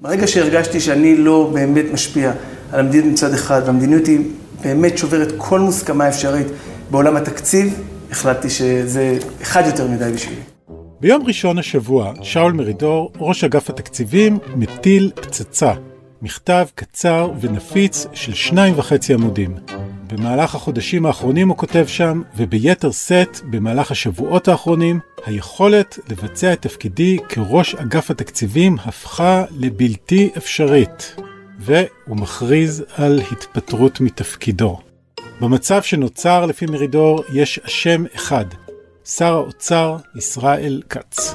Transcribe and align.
ברגע 0.00 0.26
שהרגשתי 0.26 0.80
שאני 0.80 1.16
לא 1.16 1.50
באמת 1.52 1.84
משפיע 1.92 2.32
על 2.72 2.80
המדיניות 2.80 3.12
מצד 3.12 3.32
אחד, 3.32 3.62
והמדיניות 3.66 4.06
היא 4.06 4.20
באמת 4.62 4.98
שוברת 4.98 5.32
כל 5.36 5.60
מוסכמה 5.60 6.08
אפשרית 6.08 6.46
בעולם 6.90 7.16
התקציב, 7.16 7.80
החלטתי 8.10 8.50
שזה 8.50 9.18
אחד 9.42 9.62
יותר 9.66 9.88
מדי 9.88 10.12
בשבילי. 10.14 10.40
ביום 11.00 11.26
ראשון 11.26 11.58
השבוע, 11.58 12.12
שאול 12.22 12.52
מרידור, 12.52 13.12
ראש 13.18 13.44
אגף 13.44 13.70
התקציבים, 13.70 14.38
מטיל 14.56 15.10
פצצה. 15.14 15.72
מכתב 16.22 16.66
קצר 16.74 17.30
ונפיץ 17.40 18.06
של 18.12 18.34
שניים 18.34 18.74
וחצי 18.78 19.14
עמודים. 19.14 19.54
במהלך 20.16 20.54
החודשים 20.54 21.06
האחרונים 21.06 21.48
הוא 21.48 21.56
כותב 21.56 21.84
שם, 21.86 22.22
וביתר 22.36 22.90
שאת 22.90 23.40
במהלך 23.50 23.90
השבועות 23.90 24.48
האחרונים, 24.48 25.00
היכולת 25.26 25.98
לבצע 26.08 26.52
את 26.52 26.62
תפקידי 26.62 27.18
כראש 27.28 27.74
אגף 27.74 28.10
התקציבים 28.10 28.76
הפכה 28.84 29.44
לבלתי 29.50 30.30
אפשרית. 30.36 31.16
והוא 31.58 32.16
מכריז 32.16 32.84
על 32.96 33.20
התפטרות 33.32 34.00
מתפקידו. 34.00 34.78
במצב 35.40 35.82
שנוצר 35.82 36.46
לפי 36.46 36.66
מרידור 36.66 37.22
יש 37.32 37.58
אשם 37.58 38.04
אחד, 38.14 38.46
שר 39.04 39.34
האוצר 39.34 39.96
ישראל 40.16 40.82
כץ. 40.88 41.34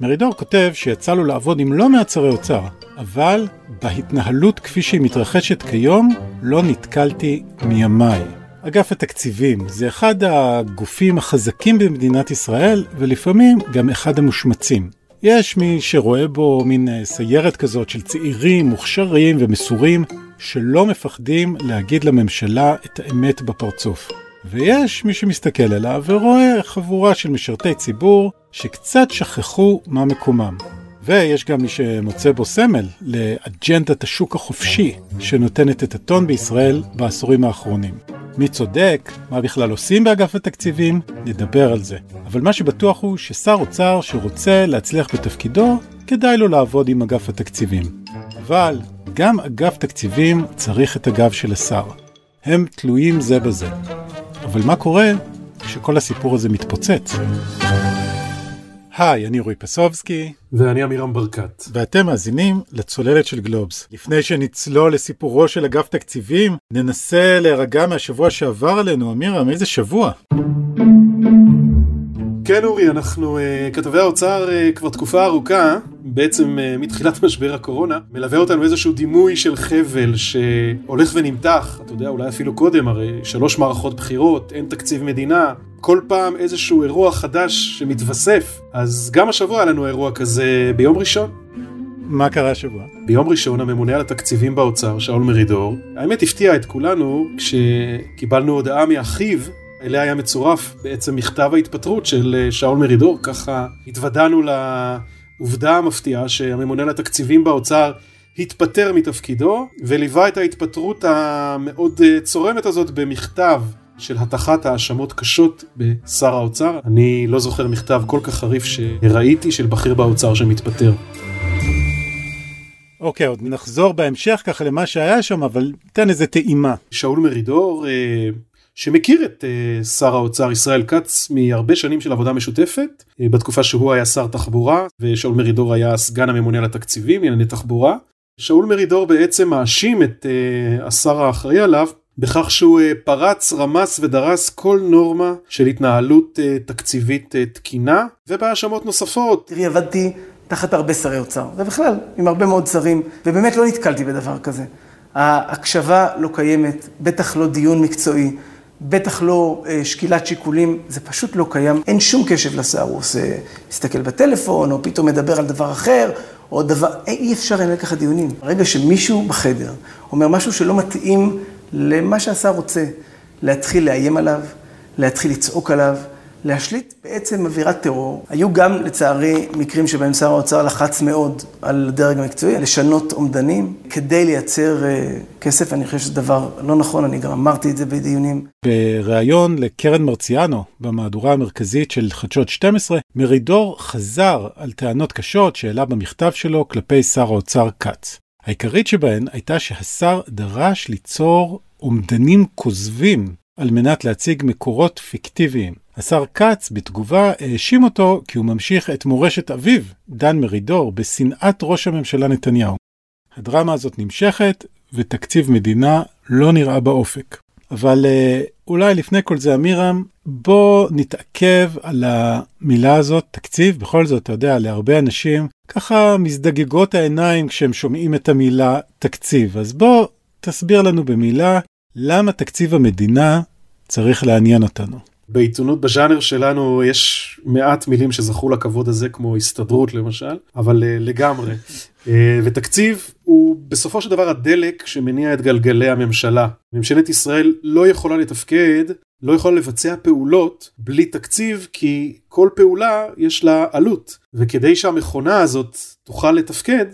מרידור 0.00 0.34
כותב 0.36 0.70
שיצא 0.74 1.14
לו 1.14 1.24
לעבוד 1.24 1.60
עם 1.60 1.72
לא 1.72 1.88
מעט 1.88 2.08
שרי 2.08 2.28
אוצר, 2.28 2.60
אבל 2.98 3.46
בהתנהלות 3.82 4.60
כפי 4.60 4.82
שהיא 4.82 5.00
מתרחשת 5.00 5.62
כיום, 5.62 6.14
לא 6.42 6.62
נתקלתי 6.62 7.42
מימיי. 7.62 8.22
אגף 8.62 8.92
התקציבים 8.92 9.68
זה 9.68 9.88
אחד 9.88 10.24
הגופים 10.24 11.18
החזקים 11.18 11.78
במדינת 11.78 12.30
ישראל, 12.30 12.84
ולפעמים 12.98 13.58
גם 13.72 13.90
אחד 13.90 14.18
המושמצים. 14.18 14.90
יש 15.22 15.56
מי 15.56 15.80
שרואה 15.80 16.28
בו 16.28 16.64
מין 16.64 16.88
אה, 16.88 17.04
סיירת 17.04 17.56
כזאת 17.56 17.90
של 17.90 18.02
צעירים, 18.02 18.66
מוכשרים 18.66 19.36
ומסורים, 19.40 20.04
שלא 20.38 20.86
מפחדים 20.86 21.56
להגיד 21.60 22.04
לממשלה 22.04 22.74
את 22.86 23.00
האמת 23.00 23.42
בפרצוף. 23.42 24.27
ויש 24.44 25.04
מי 25.04 25.14
שמסתכל 25.14 25.72
עליו 25.72 26.04
ורואה 26.06 26.62
חבורה 26.62 27.14
של 27.14 27.30
משרתי 27.30 27.74
ציבור 27.74 28.32
שקצת 28.52 29.10
שכחו 29.10 29.80
מה 29.86 30.04
מקומם. 30.04 30.56
ויש 31.02 31.44
גם 31.44 31.62
מי 31.62 31.68
שמוצא 31.68 32.32
בו 32.32 32.44
סמל 32.44 32.86
לאג'נדת 33.00 34.04
השוק 34.04 34.34
החופשי 34.34 34.94
שנותנת 35.18 35.84
את 35.84 35.94
הטון 35.94 36.26
בישראל 36.26 36.82
בעשורים 36.94 37.44
האחרונים. 37.44 37.94
מי 38.38 38.48
צודק, 38.48 39.12
מה 39.30 39.40
בכלל 39.40 39.70
עושים 39.70 40.04
באגף 40.04 40.34
התקציבים, 40.34 41.00
נדבר 41.24 41.72
על 41.72 41.82
זה. 41.82 41.98
אבל 42.26 42.40
מה 42.40 42.52
שבטוח 42.52 43.02
הוא 43.02 43.16
ששר 43.16 43.56
אוצר 43.60 44.00
שרוצה 44.00 44.66
להצליח 44.66 45.14
בתפקידו, 45.14 45.78
כדאי 46.06 46.36
לו 46.36 46.48
לעבוד 46.48 46.88
עם 46.88 47.02
אגף 47.02 47.28
התקציבים. 47.28 47.82
אבל 48.38 48.78
גם 49.14 49.40
אגף 49.40 49.76
תקציבים 49.76 50.44
צריך 50.56 50.96
את 50.96 51.06
הגב 51.06 51.30
של 51.32 51.52
השר. 51.52 51.84
הם 52.44 52.66
תלויים 52.76 53.20
זה 53.20 53.40
בזה. 53.40 53.68
אבל 54.52 54.60
מה 54.64 54.76
קורה 54.76 55.10
כשכל 55.60 55.96
הסיפור 55.96 56.34
הזה 56.34 56.48
מתפוצץ? 56.48 57.16
היי, 58.96 59.26
אני 59.26 59.40
רועי 59.40 59.56
פסובסקי. 59.56 60.32
ואני 60.52 60.82
עמירם 60.82 61.12
ברקת. 61.12 61.64
ואתם 61.72 62.06
מאזינים 62.06 62.60
לצוללת 62.72 63.26
של 63.26 63.40
גלובס. 63.40 63.88
לפני 63.92 64.22
שנצלול 64.22 64.94
לסיפורו 64.94 65.48
של 65.48 65.64
אגף 65.64 65.88
תקציבים, 65.88 66.56
ננסה 66.72 67.40
להירגע 67.40 67.86
מהשבוע 67.86 68.30
שעבר 68.30 68.70
עלינו. 68.70 69.10
עמירם, 69.10 69.50
איזה 69.50 69.66
שבוע? 69.66 70.12
כן 72.48 72.64
אורי, 72.64 72.90
אנחנו 72.90 73.38
uh, 73.38 73.74
כתבי 73.74 73.98
האוצר 73.98 74.48
uh, 74.48 74.76
כבר 74.76 74.88
תקופה 74.88 75.24
ארוכה, 75.24 75.78
בעצם 76.00 76.58
uh, 76.58 76.80
מתחילת 76.80 77.22
משבר 77.24 77.54
הקורונה, 77.54 77.98
מלווה 78.12 78.38
אותנו 78.38 78.62
איזשהו 78.62 78.92
דימוי 78.92 79.36
של 79.36 79.56
חבל 79.56 80.12
שהולך 80.16 81.10
ונמתח, 81.14 81.80
אתה 81.84 81.92
יודע, 81.92 82.08
אולי 82.08 82.28
אפילו 82.28 82.54
קודם, 82.54 82.88
הרי 82.88 83.20
שלוש 83.24 83.58
מערכות 83.58 83.96
בחירות, 83.96 84.52
אין 84.52 84.66
תקציב 84.68 85.02
מדינה, 85.02 85.52
כל 85.80 86.00
פעם 86.06 86.36
איזשהו 86.36 86.82
אירוע 86.82 87.12
חדש 87.12 87.78
שמתווסף, 87.78 88.60
אז 88.72 89.10
גם 89.12 89.28
השבוע 89.28 89.56
היה 89.56 89.64
לנו 89.64 89.86
אירוע 89.86 90.12
כזה 90.12 90.72
ביום 90.76 90.98
ראשון. 90.98 91.30
מה 92.00 92.28
קרה 92.28 92.50
השבוע? 92.50 92.82
ביום 93.06 93.28
ראשון 93.28 93.60
הממונה 93.60 93.94
על 93.94 94.00
התקציבים 94.00 94.54
באוצר, 94.54 94.98
שאול 94.98 95.22
מרידור, 95.22 95.76
האמת 95.96 96.22
הפתיע 96.22 96.56
את 96.56 96.64
כולנו 96.64 97.28
כשקיבלנו 97.36 98.52
הודעה 98.52 98.86
מאחיו 98.86 99.38
אליה 99.82 100.02
היה 100.02 100.14
מצורף 100.14 100.74
בעצם 100.82 101.16
מכתב 101.16 101.50
ההתפטרות 101.54 102.06
של 102.06 102.36
אה, 102.38 102.52
שאול 102.52 102.78
מרידור, 102.78 103.18
ככה 103.22 103.66
התוודענו 103.86 104.42
לעובדה 104.42 105.76
המפתיעה 105.76 106.28
שהממונה 106.28 106.82
על 106.82 106.88
התקציבים 106.88 107.44
באוצר 107.44 107.92
התפטר 108.38 108.92
מתפקידו 108.92 109.68
וליווה 109.84 110.28
את 110.28 110.36
ההתפטרות 110.36 111.04
המאוד 111.04 112.00
אה, 112.04 112.20
צורמת 112.20 112.66
הזאת 112.66 112.90
במכתב 112.90 113.62
של 113.98 114.16
הטחת 114.18 114.66
האשמות 114.66 115.12
קשות 115.12 115.64
בשר 115.76 116.34
האוצר. 116.34 116.80
אני 116.84 117.26
לא 117.26 117.38
זוכר 117.38 117.68
מכתב 117.68 118.02
כל 118.06 118.20
כך 118.22 118.34
חריף 118.34 118.64
שראיתי 118.64 119.52
של 119.52 119.66
בכיר 119.66 119.94
באוצר 119.94 120.34
שמתפטר. 120.34 120.92
אוקיי, 123.00 123.26
עוד 123.26 123.38
נחזור 123.42 123.92
בהמשך 123.92 124.42
ככה 124.44 124.64
למה 124.64 124.86
שהיה 124.86 125.22
שם, 125.22 125.42
אבל 125.42 125.72
תן 125.92 126.08
איזה 126.08 126.26
טעימה. 126.26 126.74
שאול 126.90 127.18
מרידור 127.18 127.86
אה, 127.88 128.28
שמכיר 128.78 129.24
את 129.24 129.44
uh, 129.44 129.84
שר 129.84 130.14
האוצר 130.14 130.52
ישראל 130.52 130.82
כץ 130.82 131.30
מהרבה 131.30 131.76
שנים 131.76 132.00
של 132.00 132.12
עבודה 132.12 132.32
משותפת, 132.32 133.04
uh, 133.10 133.22
בתקופה 133.30 133.62
שהוא 133.62 133.92
היה 133.92 134.04
שר 134.04 134.26
תחבורה 134.26 134.86
ושאול 135.00 135.34
מרידור 135.34 135.74
היה 135.74 135.96
סגן 135.96 136.28
הממונה 136.28 136.58
על 136.58 136.64
התקציבים 136.64 137.22
לענייני 137.22 137.44
תחבורה. 137.44 137.96
שאול 138.40 138.66
מרידור 138.66 139.06
בעצם 139.06 139.48
מאשים 139.48 140.02
את 140.02 140.26
uh, 140.26 140.84
השר 140.86 141.22
האחראי 141.22 141.58
עליו 141.58 141.88
בכך 142.18 142.50
שהוא 142.50 142.80
פרץ, 143.04 143.52
רמס 143.52 144.00
ודרס 144.02 144.50
כל 144.50 144.80
נורמה 144.82 145.34
של 145.48 145.66
התנהלות 145.66 146.38
תקציבית 146.66 147.34
תקינה 147.52 148.06
ובהאשמות 148.28 148.86
נוספות. 148.86 149.46
תראי, 149.46 149.66
עבדתי 149.66 150.12
תחת 150.48 150.74
הרבה 150.74 150.94
שרי 150.94 151.18
אוצר, 151.18 151.48
ובכלל, 151.56 151.94
עם 152.16 152.28
הרבה 152.28 152.46
מאוד 152.46 152.66
שרים, 152.66 153.02
ובאמת 153.26 153.56
לא 153.56 153.66
נתקלתי 153.66 154.04
בדבר 154.04 154.38
כזה. 154.38 154.64
ההקשבה 155.14 156.08
לא 156.18 156.28
קיימת, 156.34 156.88
בטח 157.00 157.36
לא 157.36 157.46
דיון 157.46 157.82
מקצועי. 157.82 158.36
בטח 158.80 159.22
לא 159.22 159.64
אה, 159.68 159.84
שקילת 159.84 160.26
שיקולים, 160.26 160.78
זה 160.88 161.00
פשוט 161.00 161.36
לא 161.36 161.46
קיים. 161.50 161.82
אין 161.86 162.00
שום 162.00 162.24
קשב 162.28 162.58
לשר, 162.58 162.82
הוא 162.82 162.98
עושה, 162.98 163.32
מסתכל 163.70 164.02
בטלפון, 164.02 164.72
או 164.72 164.82
פתאום 164.82 165.06
מדבר 165.06 165.38
על 165.38 165.46
דבר 165.46 165.72
אחר, 165.72 166.10
או 166.52 166.62
דבר, 166.62 166.88
אי 167.06 167.32
אפשר 167.32 167.60
אין 167.60 167.70
לקחת 167.70 167.98
דיונים. 167.98 168.30
ברגע 168.40 168.64
שמישהו 168.64 169.24
בחדר 169.28 169.72
אומר 170.12 170.28
משהו 170.28 170.52
שלא 170.52 170.76
מתאים 170.76 171.38
למה 171.72 172.20
שהשר 172.20 172.50
רוצה, 172.50 172.84
להתחיל 173.42 173.84
לאיים 173.84 174.16
עליו, 174.16 174.40
להתחיל 174.98 175.30
לצעוק 175.30 175.70
עליו, 175.70 175.96
להשליט 176.44 176.94
בעצם 177.04 177.46
אווירת 177.46 177.82
טרור. 177.82 178.24
היו 178.28 178.52
גם, 178.52 178.72
לצערי, 178.72 179.48
מקרים 179.56 179.86
שבהם 179.86 180.12
שר 180.12 180.30
האוצר 180.30 180.62
לחץ 180.62 181.02
מאוד 181.02 181.42
על 181.62 181.88
הדרג 181.88 182.18
המקצועי, 182.18 182.60
לשנות 182.60 183.12
אומדנים 183.12 183.74
כדי 183.90 184.24
לייצר 184.24 184.82
uh, 184.82 185.40
כסף. 185.40 185.72
אני 185.72 185.84
חושב 185.84 185.98
שזה 185.98 186.14
דבר 186.14 186.48
לא 186.62 186.76
נכון, 186.76 187.04
אני 187.04 187.18
גם 187.18 187.30
אמרתי 187.30 187.70
את 187.70 187.76
זה 187.76 187.86
בדיונים. 187.86 188.46
בריאיון 188.64 189.58
לקרן 189.58 190.02
מרציאנו, 190.02 190.64
במהדורה 190.80 191.32
המרכזית 191.32 191.90
של 191.90 192.08
חדשות 192.10 192.48
12, 192.48 192.98
מרידור 193.16 193.82
חזר 193.82 194.48
על 194.56 194.72
טענות 194.72 195.12
קשות 195.12 195.56
שהעלה 195.56 195.84
במכתב 195.84 196.30
שלו 196.34 196.68
כלפי 196.68 197.02
שר 197.02 197.22
האוצר 197.22 197.68
כץ. 197.80 198.18
העיקרית 198.44 198.86
שבהן 198.86 199.24
הייתה 199.32 199.58
שהשר 199.58 200.20
דרש 200.28 200.88
ליצור 200.88 201.60
אומדנים 201.82 202.46
כוזבים 202.54 203.34
על 203.58 203.70
מנת 203.70 204.04
להציג 204.04 204.42
מקורות 204.46 204.98
פיקטיביים. 204.98 205.74
השר 205.96 206.24
כץ 206.34 206.70
בתגובה 206.72 207.32
האשים 207.40 207.84
אותו 207.84 208.22
כי 208.28 208.38
הוא 208.38 208.46
ממשיך 208.46 208.90
את 208.90 209.04
מורשת 209.04 209.50
אביו, 209.50 209.82
דן 210.08 210.38
מרידור, 210.40 210.92
בשנאת 210.92 211.58
ראש 211.62 211.86
הממשלה 211.86 212.28
נתניהו. 212.28 212.76
הדרמה 213.36 213.72
הזאת 213.72 213.98
נמשכת 213.98 214.64
ותקציב 214.92 215.50
מדינה 215.50 216.02
לא 216.28 216.52
נראה 216.52 216.80
באופק. 216.80 217.36
אבל 217.70 218.06
אה, 218.06 218.42
אולי 218.68 218.94
לפני 218.94 219.18
כל 219.24 219.38
זה, 219.38 219.54
אמירם, 219.54 220.04
בוא 220.26 220.88
נתעכב 220.90 221.70
על 221.82 222.04
המילה 222.06 222.94
הזאת, 222.94 223.24
תקציב. 223.30 223.78
בכל 223.78 224.06
זאת, 224.06 224.22
אתה 224.22 224.32
יודע, 224.32 224.58
להרבה 224.58 224.98
אנשים 224.98 225.48
ככה 225.68 226.16
מזדגגות 226.16 226.94
העיניים 226.94 227.48
כשהם 227.48 227.72
שומעים 227.72 228.14
את 228.14 228.28
המילה 228.28 228.80
תקציב. 228.98 229.58
אז 229.58 229.72
בוא 229.72 230.06
תסביר 230.40 230.82
לנו 230.82 231.04
במילה 231.04 231.60
למה 232.00 232.32
תקציב 232.32 232.74
המדינה 232.74 233.40
צריך 233.88 234.26
לעניין 234.26 234.62
אותנו. 234.62 234.98
בעיתונות 235.28 235.80
בז'אנר 235.80 236.20
שלנו 236.20 236.82
יש 236.84 237.40
מעט 237.44 237.88
מילים 237.88 238.12
שזכו 238.12 238.50
לכבוד 238.50 238.88
הזה 238.88 239.08
כמו 239.08 239.36
הסתדרות 239.36 239.94
למשל 239.94 240.36
אבל 240.56 240.82
uh, 240.82 240.86
לגמרי 241.00 241.52
uh, 242.04 242.08
ותקציב 242.44 243.10
הוא 243.22 243.56
בסופו 243.68 244.02
של 244.02 244.10
דבר 244.10 244.28
הדלק 244.28 244.86
שמניע 244.86 245.34
את 245.34 245.40
גלגלי 245.40 245.88
הממשלה 245.88 246.48
ממשלת 246.72 247.08
ישראל 247.08 247.54
לא 247.62 247.88
יכולה 247.88 248.16
לתפקד 248.16 248.84
לא 249.22 249.32
יכולה 249.32 249.56
לבצע 249.56 249.94
פעולות 250.02 250.70
בלי 250.78 251.04
תקציב, 251.04 251.68
כי 251.72 252.18
כל 252.28 252.48
פעולה 252.56 253.06
יש 253.16 253.44
לה 253.44 253.66
עלות. 253.72 254.18
וכדי 254.34 254.76
שהמכונה 254.76 255.40
הזאת 255.40 255.76
תוכל 256.04 256.32
לתפקד, 256.32 256.86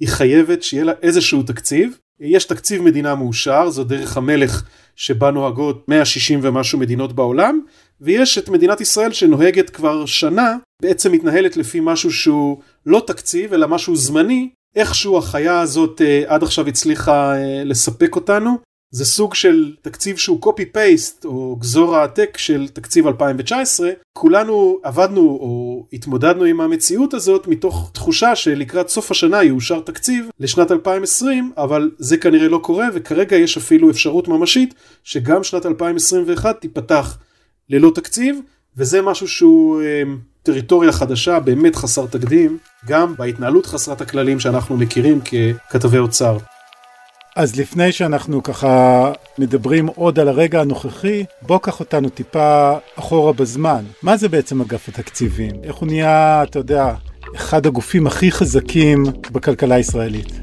היא 0.00 0.08
חייבת 0.08 0.62
שיהיה 0.62 0.84
לה 0.84 0.92
איזשהו 1.02 1.42
תקציב. 1.42 1.98
יש 2.20 2.44
תקציב 2.44 2.82
מדינה 2.82 3.14
מאושר, 3.14 3.70
זו 3.70 3.84
דרך 3.84 4.16
המלך 4.16 4.62
שבה 4.96 5.30
נוהגות 5.30 5.88
160 5.88 6.40
ומשהו 6.42 6.78
מדינות 6.78 7.12
בעולם, 7.12 7.60
ויש 8.00 8.38
את 8.38 8.48
מדינת 8.48 8.80
ישראל 8.80 9.12
שנוהגת 9.12 9.70
כבר 9.70 10.06
שנה, 10.06 10.56
בעצם 10.82 11.12
מתנהלת 11.12 11.56
לפי 11.56 11.80
משהו 11.82 12.12
שהוא 12.12 12.58
לא 12.86 13.02
תקציב, 13.06 13.52
אלא 13.54 13.68
משהו 13.68 13.96
זמני. 13.96 14.50
איכשהו 14.76 15.18
החיה 15.18 15.60
הזאת 15.60 16.02
אה, 16.02 16.22
עד 16.26 16.42
עכשיו 16.42 16.66
הצליחה 16.66 17.36
אה, 17.36 17.64
לספק 17.64 18.16
אותנו, 18.16 18.58
זה 18.90 19.04
סוג 19.04 19.34
של 19.34 19.74
תקציב 19.82 20.16
שהוא 20.16 20.40
copy 20.44 20.76
paste 20.76 21.24
או 21.24 21.56
גזור 21.56 21.96
העתק 21.96 22.38
של 22.38 22.68
תקציב 22.68 23.06
2019. 23.06 23.90
כולנו 24.12 24.78
עבדנו 24.82 25.20
או 25.20 25.86
התמודדנו 25.92 26.44
עם 26.44 26.60
המציאות 26.60 27.14
הזאת 27.14 27.46
מתוך 27.46 27.90
תחושה 27.94 28.36
שלקראת 28.36 28.88
סוף 28.88 29.10
השנה 29.10 29.44
יאושר 29.44 29.80
תקציב 29.80 30.30
לשנת 30.40 30.70
2020, 30.70 31.52
אבל 31.56 31.90
זה 31.98 32.16
כנראה 32.16 32.48
לא 32.48 32.58
קורה 32.62 32.86
וכרגע 32.94 33.36
יש 33.36 33.56
אפילו 33.56 33.90
אפשרות 33.90 34.28
ממשית 34.28 34.74
שגם 35.04 35.44
שנת 35.44 35.66
2021 35.66 36.60
תיפתח 36.60 37.18
ללא 37.70 37.92
תקציב, 37.94 38.40
וזה 38.76 39.02
משהו 39.02 39.28
שהוא 39.28 39.82
אה, 39.82 40.02
טריטוריה 40.42 40.92
חדשה 40.92 41.40
באמת 41.40 41.76
חסר 41.76 42.06
תקדים, 42.06 42.58
גם 42.86 43.14
בהתנהלות 43.18 43.66
חסרת 43.66 44.00
הכללים 44.00 44.40
שאנחנו 44.40 44.76
מכירים 44.76 45.20
ככתבי 45.20 45.98
אוצר. 45.98 46.38
אז 47.38 47.56
לפני 47.56 47.92
שאנחנו 47.92 48.42
ככה 48.42 49.12
מדברים 49.38 49.86
עוד 49.86 50.18
על 50.18 50.28
הרגע 50.28 50.60
הנוכחי, 50.60 51.24
בוא 51.42 51.58
קח 51.58 51.80
אותנו 51.80 52.08
טיפה 52.08 52.72
אחורה 52.98 53.32
בזמן. 53.32 53.84
מה 54.02 54.16
זה 54.16 54.28
בעצם 54.28 54.60
אגף 54.60 54.88
התקציבים? 54.88 55.50
איך 55.62 55.76
הוא 55.76 55.86
נהיה, 55.86 56.42
אתה 56.42 56.58
יודע, 56.58 56.94
אחד 57.36 57.66
הגופים 57.66 58.06
הכי 58.06 58.30
חזקים 58.30 59.02
בכלכלה 59.32 59.74
הישראלית? 59.74 60.40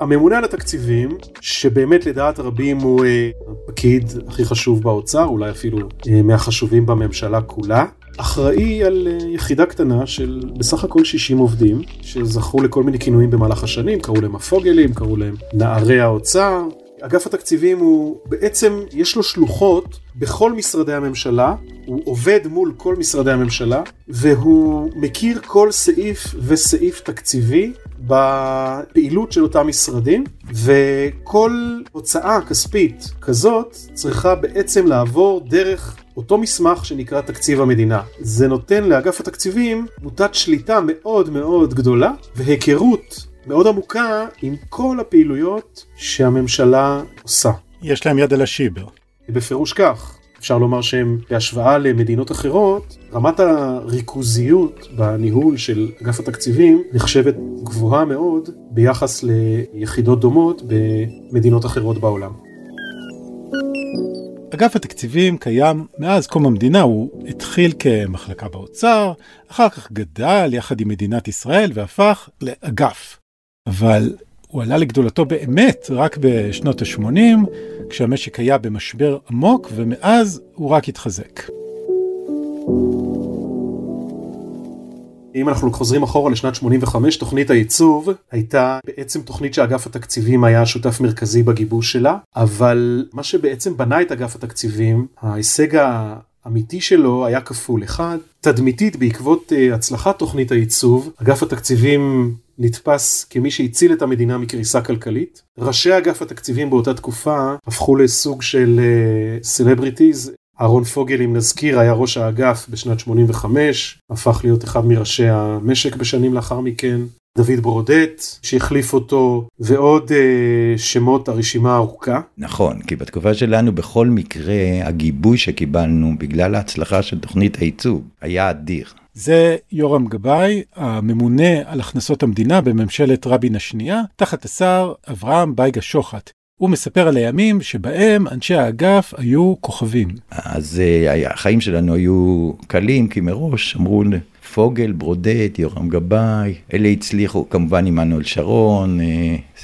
הממונה 0.00 0.38
על 0.38 0.44
התקציבים, 0.44 1.08
שבאמת 1.40 2.06
לדעת 2.06 2.38
רבים 2.38 2.78
הוא 2.78 3.04
אה, 3.04 3.30
הפקיד 3.68 4.12
הכי 4.28 4.44
חשוב 4.44 4.82
באוצר, 4.82 5.24
אולי 5.24 5.50
אפילו 5.50 5.78
אה, 6.08 6.22
מהחשובים 6.22 6.86
בממשלה 6.86 7.40
כולה, 7.40 7.84
אחראי 8.16 8.84
על 8.84 9.08
אה, 9.10 9.18
יחידה 9.28 9.66
קטנה 9.66 10.06
של 10.06 10.40
בסך 10.58 10.84
הכל 10.84 11.04
60 11.04 11.38
עובדים, 11.38 11.82
שזכו 12.02 12.62
לכל 12.62 12.82
מיני 12.82 12.98
כינויים 12.98 13.30
במהלך 13.30 13.64
השנים, 13.64 14.00
קראו 14.00 14.20
להם 14.20 14.36
הפוגלים, 14.36 14.94
קראו 14.94 15.16
להם 15.16 15.34
נערי 15.52 16.00
האוצר. 16.00 16.62
אגף 17.04 17.26
התקציבים 17.26 17.78
הוא 17.78 18.18
בעצם, 18.26 18.80
יש 18.92 19.16
לו 19.16 19.22
שלוחות 19.22 19.98
בכל 20.16 20.52
משרדי 20.52 20.92
הממשלה, 20.92 21.54
הוא 21.86 22.02
עובד 22.04 22.40
מול 22.46 22.72
כל 22.76 22.96
משרדי 22.96 23.30
הממשלה, 23.30 23.82
והוא 24.08 24.90
מכיר 24.96 25.40
כל 25.46 25.72
סעיף 25.72 26.34
וסעיף 26.38 27.00
תקציבי 27.00 27.72
בפעילות 27.98 29.32
של 29.32 29.42
אותם 29.42 29.66
משרדים, 29.66 30.24
וכל 30.54 31.80
הוצאה 31.92 32.40
כספית 32.48 33.12
כזאת 33.20 33.76
צריכה 33.94 34.34
בעצם 34.34 34.86
לעבור 34.86 35.40
דרך 35.48 35.96
אותו 36.16 36.38
מסמך 36.38 36.84
שנקרא 36.84 37.20
תקציב 37.20 37.60
המדינה. 37.60 38.02
זה 38.20 38.48
נותן 38.48 38.84
לאגף 38.84 39.20
התקציבים 39.20 39.86
מוטת 40.02 40.34
שליטה 40.34 40.80
מאוד 40.86 41.30
מאוד 41.30 41.74
גדולה 41.74 42.12
והיכרות 42.36 43.31
מאוד 43.46 43.66
עמוקה 43.66 44.26
עם 44.42 44.54
כל 44.68 45.00
הפעילויות 45.00 45.86
שהממשלה 45.96 47.02
עושה. 47.22 47.50
יש 47.82 48.06
להם 48.06 48.18
יד 48.18 48.32
על 48.32 48.42
השיבר. 48.42 48.86
בפירוש 49.28 49.72
כך. 49.72 50.18
אפשר 50.38 50.58
לומר 50.58 50.80
שהם 50.80 51.18
בהשוואה 51.30 51.78
למדינות 51.78 52.30
אחרות, 52.32 52.96
רמת 53.12 53.40
הריכוזיות 53.40 54.88
בניהול 54.96 55.56
של 55.56 55.90
אגף 56.02 56.20
התקציבים 56.20 56.82
נחשבת 56.92 57.34
גבוהה 57.64 58.04
מאוד 58.04 58.48
ביחס 58.70 59.22
ליחידות 59.22 60.20
דומות 60.20 60.62
במדינות 60.66 61.66
אחרות 61.66 61.98
בעולם. 61.98 62.32
אגף 64.54 64.76
התקציבים 64.76 65.38
קיים 65.38 65.86
מאז 65.98 66.26
קום 66.26 66.46
המדינה, 66.46 66.80
הוא 66.80 67.10
התחיל 67.28 67.72
כמחלקה 67.78 68.48
באוצר, 68.48 69.12
אחר 69.50 69.68
כך 69.68 69.92
גדל 69.92 70.50
יחד 70.54 70.80
עם 70.80 70.88
מדינת 70.88 71.28
ישראל 71.28 71.70
והפך 71.74 72.28
לאגף. 72.40 73.21
אבל 73.66 74.12
הוא 74.48 74.62
עלה 74.62 74.76
לגדולתו 74.76 75.24
באמת 75.24 75.86
רק 75.90 76.18
בשנות 76.20 76.82
ה-80, 76.82 77.46
כשהמשק 77.90 78.38
היה 78.38 78.58
במשבר 78.58 79.18
עמוק, 79.30 79.68
ומאז 79.74 80.40
הוא 80.54 80.68
רק 80.68 80.88
התחזק. 80.88 81.40
אם 85.34 85.48
אנחנו 85.48 85.72
חוזרים 85.72 86.02
אחורה 86.02 86.30
לשנת 86.30 86.54
85, 86.54 87.16
תוכנית 87.16 87.50
הייצוב 87.50 88.08
הייתה 88.30 88.78
בעצם 88.86 89.22
תוכנית 89.22 89.54
שאגף 89.54 89.86
התקציבים 89.86 90.44
היה 90.44 90.66
שותף 90.66 91.00
מרכזי 91.00 91.42
בגיבוש 91.42 91.92
שלה, 91.92 92.16
אבל 92.36 93.06
מה 93.12 93.22
שבעצם 93.22 93.76
בנה 93.76 94.02
את 94.02 94.12
אגף 94.12 94.36
התקציבים, 94.36 95.06
ההישג 95.20 95.68
האמיתי 96.44 96.80
שלו 96.80 97.26
היה 97.26 97.40
כפול. 97.40 97.84
אחד, 97.84 98.18
תדמיתית 98.40 98.96
בעקבות 98.96 99.52
uh, 99.52 99.74
הצלחת 99.74 100.18
תוכנית 100.18 100.52
הייצוב, 100.52 101.10
אגף 101.22 101.42
התקציבים 101.42 102.34
נתפס 102.58 103.24
כמי 103.24 103.50
שהציל 103.50 103.92
את 103.92 104.02
המדינה 104.02 104.38
מקריסה 104.38 104.80
כלכלית. 104.80 105.42
ראשי 105.58 105.98
אגף 105.98 106.22
התקציבים 106.22 106.70
באותה 106.70 106.94
תקופה 106.94 107.54
הפכו 107.66 107.96
לסוג 107.96 108.42
של 108.42 108.80
סלבריטיז. 109.42 110.28
Uh, 110.28 110.32
אהרון 110.60 110.84
פוגל, 110.84 111.22
אם 111.22 111.36
נזכיר, 111.36 111.78
היה 111.78 111.92
ראש 111.92 112.16
האגף 112.16 112.66
בשנת 112.70 113.00
85, 113.00 113.98
הפך 114.10 114.40
להיות 114.44 114.64
אחד 114.64 114.86
מראשי 114.86 115.28
המשק 115.28 115.96
בשנים 115.96 116.34
לאחר 116.34 116.60
מכן. 116.60 117.00
דוד 117.38 117.60
ברודט 117.62 118.22
שהחליף 118.42 118.94
אותו 118.94 119.48
ועוד 119.60 120.12
אה, 120.12 120.78
שמות 120.78 121.28
הרשימה 121.28 121.76
ארוכה. 121.76 122.20
נכון, 122.38 122.82
כי 122.82 122.96
בתקופה 122.96 123.34
שלנו 123.34 123.72
בכל 123.72 124.06
מקרה 124.06 124.54
הגיבוי 124.84 125.38
שקיבלנו 125.38 126.14
בגלל 126.18 126.54
ההצלחה 126.54 127.02
של 127.02 127.18
תוכנית 127.18 127.56
הייצוג 127.56 128.04
היה 128.20 128.50
אדיר. 128.50 128.86
זה 129.14 129.56
יורם 129.72 130.06
גבאי, 130.06 130.62
הממונה 130.74 131.58
על 131.64 131.80
הכנסות 131.80 132.22
המדינה 132.22 132.60
בממשלת 132.60 133.26
רבין 133.26 133.56
השנייה, 133.56 134.00
תחת 134.16 134.44
השר 134.44 134.92
אברהם 135.10 135.56
בייגה 135.56 135.82
שוחט. 135.82 136.30
הוא 136.60 136.70
מספר 136.70 137.08
על 137.08 137.16
הימים 137.16 137.60
שבהם 137.60 138.28
אנשי 138.28 138.54
האגף 138.54 139.14
היו 139.16 139.54
כוכבים. 139.60 140.08
אז 140.30 140.80
uh, 140.80 141.30
החיים 141.32 141.60
שלנו 141.60 141.94
היו 141.94 142.52
קלים, 142.66 143.08
כי 143.08 143.20
מראש 143.20 143.76
אמרו 143.76 144.04
פוגל, 144.54 144.92
ברודט, 144.92 145.58
יורם 145.58 145.88
גבאי, 145.88 146.54
אלה 146.74 146.88
הצליחו, 146.88 147.48
כמובן 147.50 147.86
עמנואל 147.86 148.22
שרון, 148.22 149.00
uh, 149.00 149.04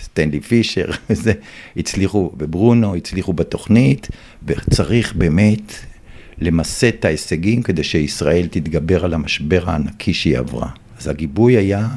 סטנלי 0.03 0.41
פישר, 0.41 0.87
וזה, 1.11 1.33
הצליחו 1.77 2.31
בברונו, 2.37 2.95
הצליחו 2.95 3.33
בתוכנית, 3.33 4.09
וצריך 4.47 5.15
באמת 5.15 5.73
למסד 6.39 6.87
את 6.87 7.05
ההישגים 7.05 7.63
כדי 7.63 7.85
שישראל 7.85 8.47
תתגבר 8.51 9.05
על 9.05 9.15
המשבר 9.15 9.71
הענקי 9.71 10.15
שהיא 10.15 10.39
עברה. 10.39 10.69
אז 10.99 11.09
הגיבוי 11.09 11.57
היה 11.57 11.89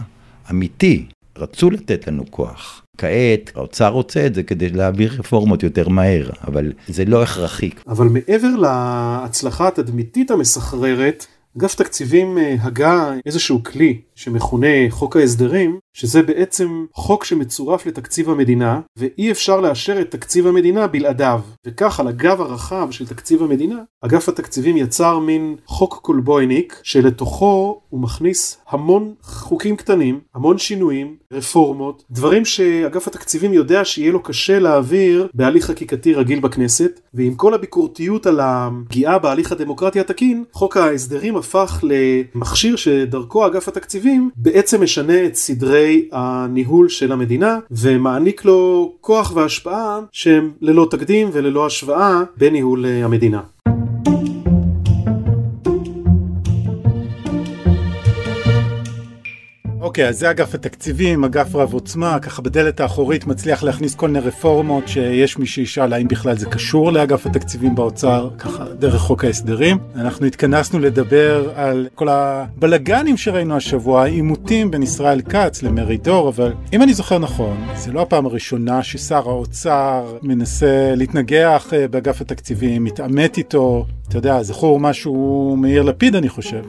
אמיתי, 0.52 1.06
רצו 1.38 1.70
לתת 1.70 2.08
לנו 2.08 2.24
כוח. 2.30 2.82
כעת 2.98 3.52
האוצר 3.56 3.88
רוצה 3.88 4.26
את 4.26 4.36
זה 4.36 4.44
כדי 4.44 4.70
להעביר 4.70 5.16
רפורמות 5.20 5.64
יותר 5.64 5.90
מהר, 5.90 6.30
אבל 6.48 6.74
זה 6.88 7.06
לא 7.06 7.24
הכרחי. 7.24 7.70
אבל 7.88 8.08
מעבר 8.08 8.48
להצלחה 8.48 9.68
התדמיתית 9.68 10.32
המסחררת, 10.32 11.26
אגף 11.58 11.76
תקציבים 11.76 12.38
אה, 12.38 12.56
הגה 12.62 13.14
איזשהו 13.26 13.64
כלי 13.64 14.02
שמכונה 14.22 14.68
חוק 14.90 15.18
ההסדרים, 15.18 15.80
שזה 15.94 16.24
בעצם 16.24 16.86
חוק 16.94 17.24
שמצורף 17.24 17.86
לתקציב 17.86 18.30
המדינה, 18.30 18.80
ואי 18.98 19.32
אפשר 19.32 19.62
לאשר 19.62 20.02
את 20.02 20.12
תקציב 20.12 20.48
המדינה 20.48 20.88
בלעדיו. 20.88 21.42
וכך 21.66 22.00
על 22.00 22.08
הגב 22.08 22.42
הרחב 22.42 22.88
של 22.92 23.08
תקציב 23.08 23.44
המדינה, 23.44 23.80
אגף 24.02 24.30
התקציבים 24.30 24.78
יצר 24.78 25.20
מין 25.20 25.56
חוק 25.66 26.00
קולבויניק, 26.02 26.80
שלתוכו 26.84 27.82
הוא 27.90 28.02
מכניס 28.02 28.58
המון 28.70 29.14
חוקים 29.22 29.76
קטנים, 29.76 30.20
המון 30.36 30.58
שינויים, 30.58 31.16
רפורמות, 31.34 32.04
דברים 32.12 32.46
שאגף 32.46 33.08
התקציבים 33.08 33.54
יודע 33.54 33.86
שיהיה 33.86 34.12
לו 34.12 34.24
קשה 34.24 34.60
להעביר 34.60 35.28
בהליך 35.34 35.66
חקיקתי 35.66 36.14
רגיל 36.14 36.40
בכנסת, 36.40 37.00
ועם 37.14 37.36
כל 37.36 37.54
הביקורתיות 37.54 38.26
על 38.26 38.40
הפגיעה 38.44 39.20
בהליך 39.20 39.52
הדמוקרטי 39.52 40.00
התקין, 40.00 40.44
חוק 40.52 40.78
ההסדרים 40.78 41.38
הפך 41.38 41.84
למכשיר 41.84 42.76
שדרכו 42.76 43.48
אגף 43.48 43.68
התקציבים 43.68 44.11
בעצם 44.36 44.84
משנה 44.84 45.26
את 45.26 45.36
סדרי 45.36 46.10
הניהול 46.12 46.90
של 46.90 47.12
המדינה 47.12 47.60
ומעניק 47.72 48.46
לו 48.46 48.92
כוח 49.02 49.36
והשפעה 49.36 50.00
שהם 50.12 50.52
ללא 50.62 50.88
תקדים 50.92 51.30
וללא 51.34 51.66
השוואה 51.66 52.24
בניהול 52.38 52.86
המדינה. 52.86 53.42
אוקיי, 59.92 60.08
אז 60.08 60.20
זה 60.20 60.32
אגף 60.32 60.56
התקציבים, 60.56 61.24
אגף 61.24 61.56
רב 61.56 61.74
עוצמה, 61.74 62.20
ככה 62.20 62.42
בדלת 62.42 62.80
האחורית 62.80 63.28
מצליח 63.28 63.64
להכניס 63.64 63.96
כל 63.96 64.08
מיני 64.08 64.20
רפורמות 64.20 64.88
שיש 64.88 65.38
מי 65.38 65.46
שישאל 65.46 65.94
האם 65.94 66.08
בכלל 66.08 66.38
זה 66.38 66.46
קשור 66.46 66.92
לאגף 66.92 67.26
התקציבים 67.26 67.76
באוצר, 67.76 68.30
ככה 68.38 68.64
דרך 68.80 69.02
חוק 69.02 69.26
ההסדרים. 69.26 69.78
אנחנו 69.96 70.26
התכנסנו 70.26 70.80
לדבר 70.80 71.52
על 71.56 71.88
כל 71.96 72.08
הבלגנים 72.10 73.18
שראינו 73.18 73.56
השבוע, 73.56 74.06
עימותים 74.06 74.72
בין 74.72 74.84
ישראל 74.84 75.22
כץ 75.22 75.64
למרידור, 75.64 76.30
אבל 76.30 76.54
אם 76.74 76.82
אני 76.82 76.94
זוכר 76.94 77.20
נכון, 77.20 77.58
זה 77.76 77.92
לא 77.92 78.02
הפעם 78.02 78.26
הראשונה 78.26 78.84
ששר 78.84 79.30
האוצר 79.30 80.18
מנסה 80.22 80.94
להתנגח 80.96 81.74
אה, 81.74 81.88
באגף 81.88 82.22
התקציבים, 82.22 82.84
מתעמת 82.84 83.38
איתו, 83.38 83.86
אתה 84.08 84.18
יודע, 84.18 84.44
זכור 84.44 84.80
משהו 84.80 85.56
מאיר 85.60 85.82
לפיד 85.82 86.16
אני 86.16 86.30
חושב. 86.30 86.62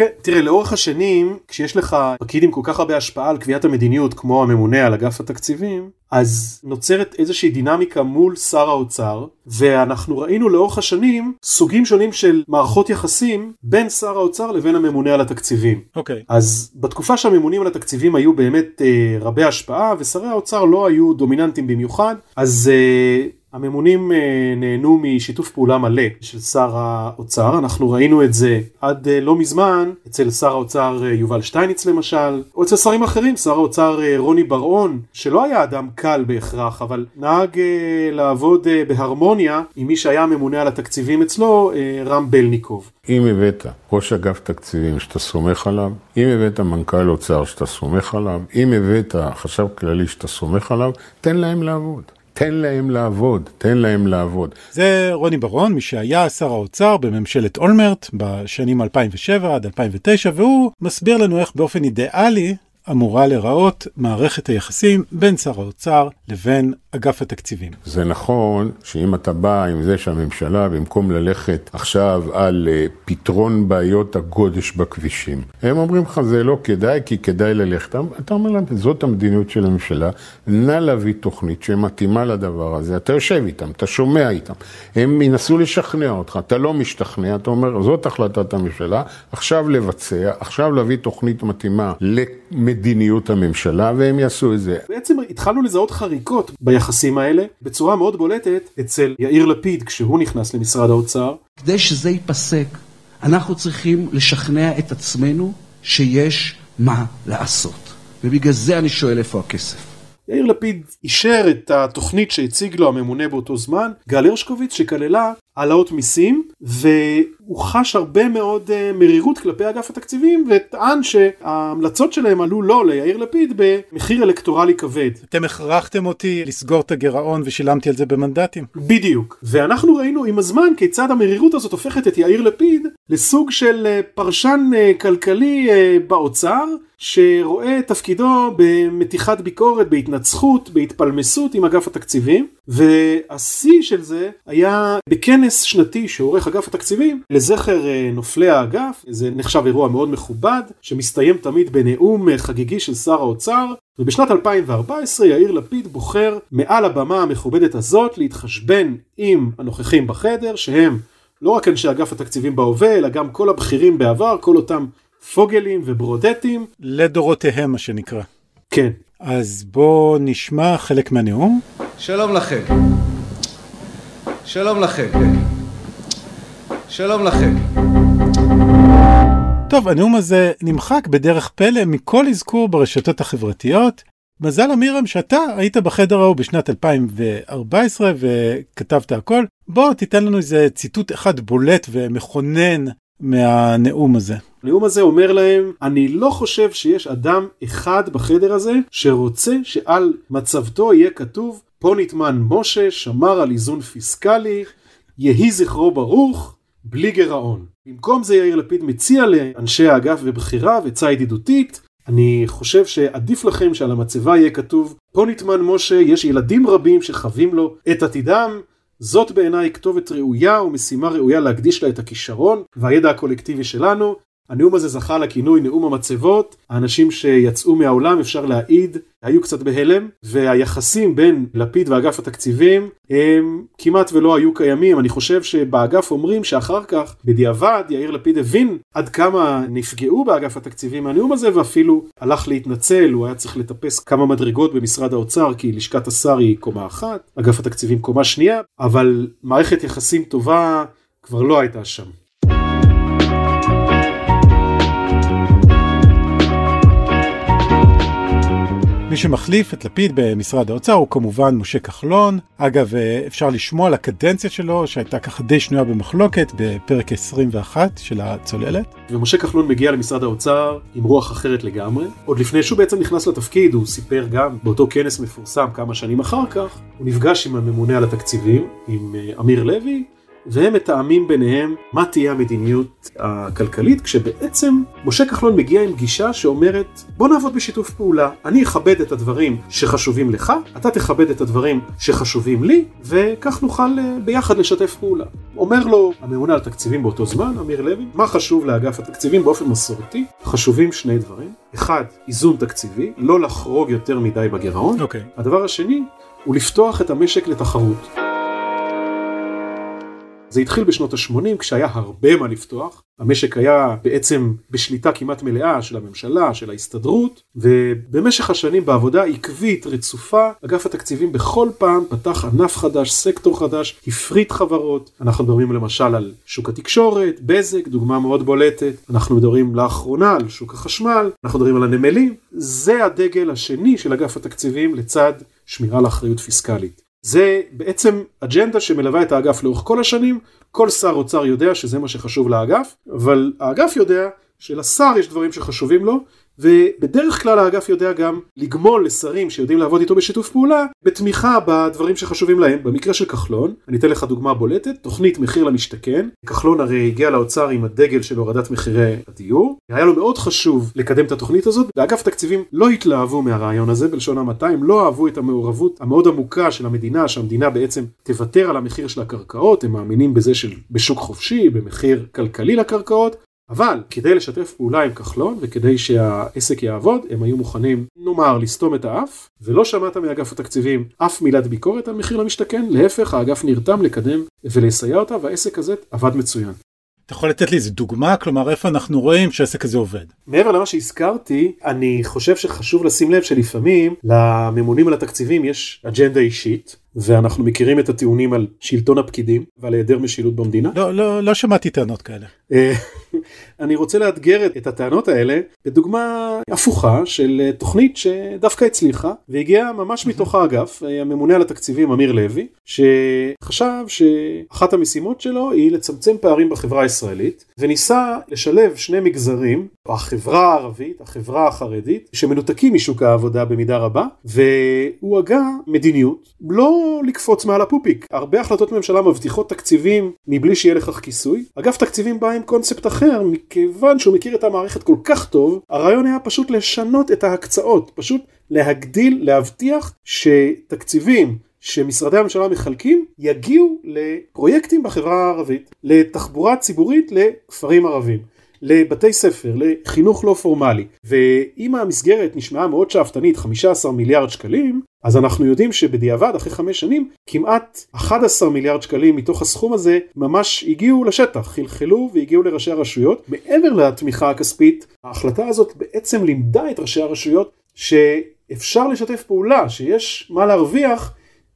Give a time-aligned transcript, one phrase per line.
[0.00, 4.14] כן, תראה, לאורך השנים, כשיש לך פקיד עם כל כך הרבה השפעה על קביעת המדיניות,
[4.14, 10.78] כמו הממונה על אגף התקציבים, אז נוצרת איזושהי דינמיקה מול שר האוצר, ואנחנו ראינו לאורך
[10.78, 15.80] השנים סוגים שונים של מערכות יחסים בין שר האוצר לבין הממונה על התקציבים.
[15.96, 16.16] אוקיי.
[16.16, 16.24] Okay.
[16.28, 21.66] אז בתקופה שהממונים על התקציבים היו באמת אה, רבי השפעה, ושרי האוצר לא היו דומיננטיים
[21.66, 22.70] במיוחד, אז...
[22.72, 29.08] אה, הממונים אה, נהנו משיתוף פעולה מלא של שר האוצר, אנחנו ראינו את זה עד
[29.08, 33.50] אה, לא מזמן אצל שר האוצר אה, יובל שטייניץ למשל, או אצל שרים אחרים, שר
[33.50, 37.60] האוצר רוני בר-און, שלא היה אדם קל בהכרח, אבל נהג
[38.12, 41.72] לעבוד בהרמוניה עם מי שהיה ממונה על התקציבים אצלו,
[42.06, 42.90] רם בלניקוב.
[43.08, 48.40] אם הבאת ראש אגף תקציבים שאתה סומך עליו, אם הבאת מנכ"ל אוצר שאתה סומך עליו,
[48.54, 50.90] אם הבאת חשב כללי שאתה סומך עליו,
[51.20, 52.02] תן להם לעבוד.
[52.40, 54.54] תן להם לעבוד, תן להם לעבוד.
[54.72, 61.16] זה רוני ברון, מי שהיה שר האוצר בממשלת אולמרט בשנים 2007 עד 2009, והוא מסביר
[61.16, 62.56] לנו איך באופן אידיאלי
[62.90, 67.72] אמורה להיראות מערכת היחסים בין שר האוצר לבין אגף התקציבים.
[67.84, 74.16] זה נכון שאם אתה בא עם זה שהממשלה, במקום ללכת עכשיו על אה, פתרון בעיות
[74.16, 77.94] הגודש בכבישים, הם אומרים לך זה לא כדאי כי כדאי ללכת.
[78.18, 80.10] אתה אומר להם, זאת המדיניות של הממשלה,
[80.46, 82.96] נא להביא תוכנית שמתאימה לדבר הזה.
[82.96, 84.54] אתה יושב איתם, אתה שומע איתם,
[84.96, 90.72] הם ינסו לשכנע אותך, אתה לא משתכנע, אתה אומר, זאת החלטת הממשלה, עכשיו לבצע, עכשיו
[90.72, 91.92] להביא תוכנית מתאימה
[92.80, 94.78] למדיניות הממשלה, והם יעשו את זה.
[94.88, 100.90] בעצם התחלנו לזהות חריקות ביחסים האלה בצורה מאוד בולטת אצל יאיר לפיד כשהוא נכנס למשרד
[100.90, 101.34] האוצר.
[101.56, 102.66] כדי שזה ייפסק,
[103.22, 107.92] אנחנו צריכים לשכנע את עצמנו שיש מה לעשות.
[108.24, 109.86] ובגלל זה אני שואל איפה הכסף.
[110.28, 116.42] יאיר לפיד אישר את התוכנית שהציג לו הממונה באותו זמן, גל הרשקוביץ, שכללה העלאות מיסים,
[116.60, 123.16] והוא חש הרבה מאוד uh, מרירות כלפי אגף התקציבים, וטען שההמלצות שלהם עלו לו, ליאיר
[123.16, 125.10] לפיד, במחיר אלקטורלי כבד.
[125.24, 128.64] אתם הכרחתם אותי לסגור את הגירעון ושילמתי על זה במנדטים.
[128.76, 129.38] בדיוק.
[129.42, 134.70] ואנחנו ראינו עם הזמן כיצד המרירות הזאת הופכת את יאיר לפיד לסוג של uh, פרשן
[134.72, 136.64] uh, כלכלי uh, באוצר,
[137.00, 145.62] שרואה את תפקידו במתיחת ביקורת, בהתנצחות, בהתפלמסות עם אגף התקציבים, והשיא של זה היה בכנס
[145.62, 147.22] שנתי שעורך אגף התקציבים.
[147.30, 152.94] לזכר אה, נופלי האגף, זה נחשב אירוע מאוד מכובד, שמסתיים תמיד בנאום אה, חגיגי של
[152.94, 153.66] שר האוצר,
[153.98, 160.98] ובשנת 2014 יאיר לפיד בוחר מעל הבמה המכובדת הזאת להתחשבן עם הנוכחים בחדר, שהם
[161.42, 164.86] לא רק אנשי אגף התקציבים בהווה, אלא גם כל הבכירים בעבר, כל אותם
[165.34, 166.66] פוגלים וברודטים.
[166.80, 168.22] לדורותיהם מה שנקרא.
[168.70, 168.90] כן.
[169.20, 171.60] אז בואו נשמע חלק מהנאום.
[171.98, 172.62] שלום לכם.
[174.44, 175.08] שלום לכם.
[176.88, 177.54] שלום לכם.
[179.70, 184.02] טוב, הנאום הזה נמחק בדרך פלא מכל אזכור ברשתות החברתיות.
[184.42, 189.44] מזל אמירם שאתה היית בחדר ההוא בשנת 2014 וכתבת הכל.
[189.68, 192.84] בוא תיתן לנו איזה ציטוט אחד בולט ומכונן
[193.20, 194.34] מהנאום הזה.
[194.62, 200.94] הנאום הזה אומר להם, אני לא חושב שיש אדם אחד בחדר הזה שרוצה שעל מצבתו
[200.94, 204.64] יהיה כתוב פה נטמן משה שמר על איזון פיסקלי,
[205.18, 207.66] יהי זכרו ברוך, בלי גירעון.
[207.86, 211.80] במקום זה יאיר לפיד מציע לאנשי האגף ובכיריו עצה ידידותית,
[212.10, 217.54] אני חושב שעדיף לכם שעל המצבה יהיה כתוב פה נטמן משה, יש ילדים רבים שחווים
[217.54, 218.60] לו את עתידם,
[218.98, 224.16] זאת בעיניי כתובת ראויה ומשימה ראויה להקדיש לה את הכישרון והידע הקולקטיבי שלנו.
[224.50, 231.16] הנאום הזה זכה לכינוי נאום המצבות, האנשים שיצאו מהעולם אפשר להעיד היו קצת בהלם, והיחסים
[231.16, 234.98] בין לפיד ואגף התקציבים הם כמעט ולא היו קיימים.
[234.98, 241.04] אני חושב שבאגף אומרים שאחר כך, בדיעבד, יאיר לפיד הבין עד כמה נפגעו באגף התקציבים
[241.04, 246.06] מהנאום הזה, ואפילו הלך להתנצל, הוא היה צריך לטפס כמה מדרגות במשרד האוצר, כי לשכת
[246.06, 250.84] השר היא קומה אחת, אגף התקציבים קומה שנייה, אבל מערכת יחסים טובה
[251.22, 252.04] כבר לא הייתה שם.
[259.10, 262.38] מי שמחליף את לפיד במשרד האוצר הוא כמובן משה כחלון.
[262.58, 262.92] אגב,
[263.26, 268.94] אפשר לשמוע על הקדנציה שלו, שהייתה ככה די שנויה במחלוקת, בפרק 21 של הצוללת.
[269.10, 272.06] ומשה כחלון מגיע למשרד האוצר עם רוח אחרת לגמרי.
[272.24, 276.46] עוד לפני שהוא בעצם נכנס לתפקיד, הוא סיפר גם באותו כנס מפורסם כמה שנים אחר
[276.50, 280.04] כך, הוא נפגש עם הממונה על התקציבים, עם אמיר לוי,
[280.52, 287.28] והם מתאמים ביניהם מה תהיה המדיניות הכלכלית, כשבעצם משה כחלון מגיע עם גישה שאומרת בוא
[287.28, 292.84] נעבוד בשיתוף פעולה, אני אכבד את הדברים שחשובים לך, אתה תכבד את הדברים שחשובים לי,
[293.02, 295.24] וכך נוכל אה, ביחד לשתף פעולה.
[295.56, 300.24] אומר לו הממונה על התקציבים באותו זמן, אמיר לוי, מה חשוב לאגף התקציבים באופן מסורתי?
[300.44, 301.52] חשובים שני דברים.
[301.74, 304.98] אחד, איזון תקציבי, לא לחרוג יותר מדי בגירעון.
[304.98, 305.02] Okay.
[305.02, 305.22] אוקיי.
[305.36, 306.02] הדבר השני,
[306.44, 308.29] הוא לפתוח את המשק לתחרות.
[310.50, 315.96] זה התחיל בשנות ה-80 כשהיה הרבה מה לפתוח, המשק היה בעצם בשליטה כמעט מלאה של
[315.96, 323.12] הממשלה, של ההסתדרות, ובמשך השנים בעבודה עקבית, רצופה, אגף התקציבים בכל פעם פתח ענף חדש,
[323.12, 325.10] סקטור חדש, הפריט חברות.
[325.20, 328.94] אנחנו מדברים למשל על שוק התקשורת, בזק, דוגמה מאוד בולטת.
[329.10, 332.34] אנחנו מדברים לאחרונה על שוק החשמל, אנחנו מדברים על הנמלים.
[332.52, 335.32] זה הדגל השני של אגף התקציבים לצד
[335.66, 337.09] שמירה על אחריות פיסקלית.
[337.22, 340.38] זה בעצם אג'נדה שמלווה את האגף לאורך כל השנים,
[340.70, 346.04] כל שר אוצר יודע שזה מה שחשוב לאגף, אבל האגף יודע שלשר יש דברים שחשובים
[346.04, 346.24] לו,
[346.60, 352.58] ובדרך כלל האגף יודע גם לגמול לשרים שיודעים לעבוד איתו בשיתוף פעולה בתמיכה בדברים שחשובים
[352.58, 352.78] להם.
[352.82, 356.28] במקרה של כחלון, אני אתן לך דוגמה בולטת, תוכנית מחיר למשתכן.
[356.46, 359.78] כחלון הרי הגיע לאוצר עם הדגל של הורדת מחירי הדיור.
[359.90, 364.38] היה לו מאוד חשוב לקדם את התוכנית הזאת, ואגף תקציבים לא התלהבו מהרעיון הזה, בלשון
[364.38, 369.08] המעטה, הם לא אהבו את המעורבות המאוד עמוקה של המדינה, שהמדינה בעצם תוותר על המחיר
[369.08, 373.36] של הקרקעות, הם מאמינים בזה של בשוק חופשי, במחיר כלכלי לקרקעות,
[373.70, 379.04] אבל כדי לשתף פעולה עם כחלון וכדי שהעסק יעבוד, הם היו מוכנים, נאמר, לסתום את
[379.04, 384.40] האף, ולא שמעת מאגף התקציבים אף מילת ביקורת על מחיר למשתכן, להפך, האגף נרתם לקדם
[384.64, 386.72] ולסייע אותה, והעסק הזה עבד מצוין.
[387.26, 388.36] אתה יכול לתת לי איזה דוגמה?
[388.36, 390.24] כלומר, איפה אנחנו רואים שהעסק הזה עובד?
[390.46, 396.96] מעבר למה שהזכרתי, אני חושב שחשוב לשים לב שלפעמים לממונים על התקציבים יש אג'נדה אישית,
[397.16, 400.90] ואנחנו מכירים את הטיעונים על שלטון הפקידים ועל היעדר משילות במדינה.
[400.94, 402.46] לא, לא, לא שמעתי טענות כאלה.
[402.72, 402.92] אה,
[403.80, 410.26] אני רוצה לאתגר את הטענות האלה בדוגמה הפוכה של אה, תוכנית שדווקא הצליחה והגיעה ממש
[410.26, 416.68] מתוך האגף, אה, הממונה על התקציבים אמיר לוי, שחשב שאחת המשימות שלו היא לצמצם פערים
[416.68, 424.26] בחברה הישראלית וניסה לשלב שני מגזרים, החברה הערבית, החברה החרדית, שמנותקים משוק העבודה במידה רבה,
[424.44, 428.26] והוא הגה מדיניות לא לקפוץ מעל הפופיק.
[428.30, 431.64] הרבה החלטות ממשלה מבטיחות תקציבים מבלי שיהיה לכך כיסוי.
[431.74, 436.26] אגף תקציבים בא עם קונספט אחר, מכיוון שהוא מכיר את המערכת כל כך טוב, הרעיון
[436.26, 445.44] היה פשוט לשנות את ההקצאות, פשוט להגדיל, להבטיח שתקציבים שמשרדי הממשלה מחלקים יגיעו לפרויקטים בחברה
[445.44, 448.38] הערבית, לתחבורה ציבורית לכפרים ערבים.
[448.82, 455.66] לבתי ספר, לחינוך לא פורמלי, ואם המסגרת נשמעה מאוד שאפתנית, 15 מיליארד שקלים, אז אנחנו
[455.66, 461.60] יודעים שבדיעבד, אחרי חמש שנים, כמעט 11 מיליארד שקלים מתוך הסכום הזה ממש הגיעו לשטח,
[461.60, 463.42] חלחלו והגיעו לראשי הרשויות.
[463.48, 470.66] מעבר לתמיכה הכספית, ההחלטה הזאת בעצם לימדה את ראשי הרשויות שאפשר לשתף פעולה, שיש מה
[470.66, 471.34] להרוויח,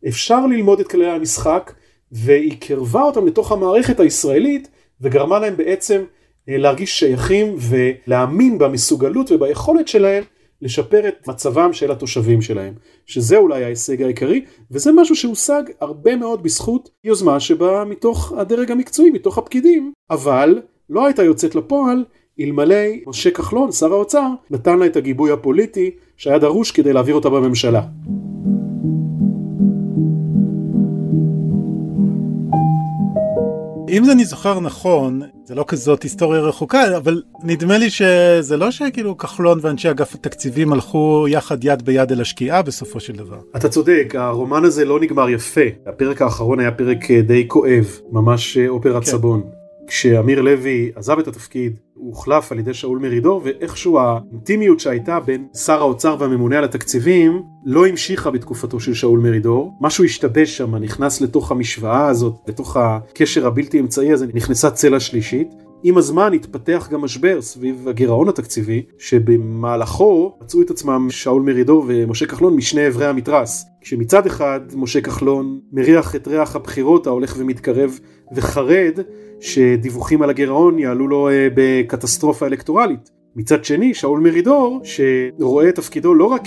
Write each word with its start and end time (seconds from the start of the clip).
אפשר 0.08 0.46
ללמוד 0.46 0.80
את 0.80 0.88
כללי 0.88 1.10
המשחק, 1.10 1.72
והיא 2.12 2.56
קרבה 2.60 3.02
אותם 3.02 3.26
לתוך 3.26 3.52
המערכת 3.52 4.00
הישראלית 4.00 4.68
וגרמה 5.00 5.38
להם 5.38 5.56
בעצם 5.56 6.02
להרגיש 6.48 6.98
שייכים 6.98 7.57
ולהאמין 7.59 8.59
במסוגלות 8.59 9.30
וביכולת 9.30 9.88
שלהם 9.88 10.24
לשפר 10.62 11.09
את 11.09 11.28
מצבם 11.28 11.72
של 11.72 11.90
התושבים 11.90 12.42
שלהם, 12.42 12.74
שזה 13.07 13.37
אולי 13.37 13.64
ההישג 13.64 14.02
העיקרי, 14.02 14.44
וזה 14.70 14.92
משהו 14.92 15.16
שהושג 15.16 15.62
הרבה 15.80 16.16
מאוד 16.16 16.42
בזכות 16.42 16.90
יוזמה 17.04 17.40
שבאה 17.40 17.85
מתוך 17.85 18.33
הדרג 18.37 18.70
המקצועי, 18.70 19.11
מתוך 19.11 19.38
הפקידים, 19.38 19.92
אבל 20.11 20.62
לא 20.90 21.07
הייתה 21.07 21.22
יוצאת 21.22 21.54
לפועל 21.54 22.04
אלמלא 22.40 22.87
משה 23.07 23.30
כחלון, 23.30 23.72
שר 23.72 23.92
האוצר, 23.92 24.28
נתן 24.50 24.78
לה 24.78 24.87
את 24.87 24.96
הגיבוי 24.96 25.30
הפוליטי 25.30 25.90
שהיה 26.16 26.38
דרוש 26.38 26.70
כדי 26.70 26.92
להעביר 26.92 27.14
אותה 27.14 27.30
בממשלה. 27.30 27.83
אם 33.88 34.11
אני 34.11 34.24
זוכר 34.24 34.61
נכון, 34.61 35.22
זה 35.46 35.54
לא 35.54 35.64
כזאת 35.68 36.02
היסטוריה 36.02 36.40
רחוקה, 36.40 36.96
אבל 36.96 37.22
נדמה 37.42 37.78
לי 37.78 37.90
שזה 37.90 38.57
לא 38.57 38.70
שכאילו 38.70 39.18
כחלון 39.18 39.59
ואנשי 39.62 39.90
אגף 39.90 40.14
התקציבים 40.14 40.72
הלכו 40.72 41.26
יחד 41.28 41.64
יד 41.64 41.83
ביד 41.83 42.12
אל 42.12 42.20
השקיעה 42.20 42.62
בסופו 42.62 43.00
של 43.00 43.12
דבר. 43.12 43.38
אתה 43.57 43.68
צודק, 43.68 44.14
הרומן 44.18 44.64
הזה 44.64 44.85
לא 44.85 45.00
נגמר 45.00 45.30
יפה. 45.30 45.61
הפרק 45.87 46.22
האחרון 46.22 46.61
היה 46.61 46.72
פרק 46.72 47.11
אה, 47.11 47.22
די 47.22 47.44
כואב, 47.48 48.00
ממש 48.12 48.57
אה, 48.57 48.68
אופרת 48.68 49.04
כן. 49.04 49.11
סבון. 49.11 49.42
כשאמיר 49.86 50.42
לוי 50.42 50.92
עזב 50.94 51.18
את 51.18 51.28
התפקיד, 51.28 51.76
הוא 51.94 52.06
הוחלף 52.06 52.52
על 52.52 52.58
ידי 52.58 52.74
שאול 52.74 52.98
מרידור, 52.98 53.42
ואיכשהו 53.44 53.98
האינטימיות 53.98 54.80
שהייתה 54.80 55.20
בין 55.20 55.46
שר 55.54 55.80
האוצר 55.80 56.16
והממונה 56.18 56.58
על 56.58 56.64
התקציבים 56.64 57.42
לא 57.64 57.86
המשיכה 57.86 58.30
בתקופתו 58.30 58.80
של 58.80 58.94
שאול 58.94 59.20
מרידור. 59.20 59.78
משהו 59.80 60.04
השתבש 60.04 60.56
שם, 60.56 60.74
נכנס 60.76 61.20
לתוך 61.20 61.50
המשוואה 61.50 62.06
הזאת, 62.06 62.34
לתוך 62.48 62.76
הקשר 62.76 63.46
הבלתי 63.46 63.80
אמצעי 63.80 64.12
הזה, 64.12 64.26
נכנסה 64.34 64.70
צלע 64.70 65.00
שלישית. 65.00 65.48
עם 65.86 65.98
הזמן 65.98 66.32
התפתח 66.32 66.88
גם 66.92 67.00
משבר 67.00 67.42
סביב 67.42 67.88
הגירעון 67.88 68.28
התקציבי, 68.28 68.82
שבמהלכו 68.98 70.32
מצאו 70.40 70.62
את 70.62 70.70
עצמם 70.70 71.06
שאול 71.10 71.42
מרידור 71.42 71.84
ומשה 71.88 72.26
כחלון 72.26 72.56
משני 72.56 72.88
אברי 72.88 73.06
המתרס. 73.06 73.64
כשמצד 73.80 74.26
אחד 74.26 74.60
משה 74.74 75.00
כחלון 75.00 75.60
מריח 75.72 76.16
את 76.16 76.28
ריח 76.28 76.56
הבחירות 76.56 77.06
ההולך 77.06 77.34
ומתקרב 77.38 78.00
וחרד 78.34 78.98
שדיווחים 79.40 80.22
על 80.22 80.30
הגירעון 80.30 80.78
יעלו 80.78 81.08
לו 81.08 81.28
אה, 81.28 81.48
בקטסטרופה 81.54 82.46
אלקטורלית. 82.46 83.10
מצד 83.36 83.64
שני, 83.64 83.94
שאול 83.94 84.20
מרידור, 84.20 84.80
שרואה 84.84 85.68
את 85.68 85.74
תפקידו 85.74 86.14
לא 86.14 86.24
רק 86.24 86.42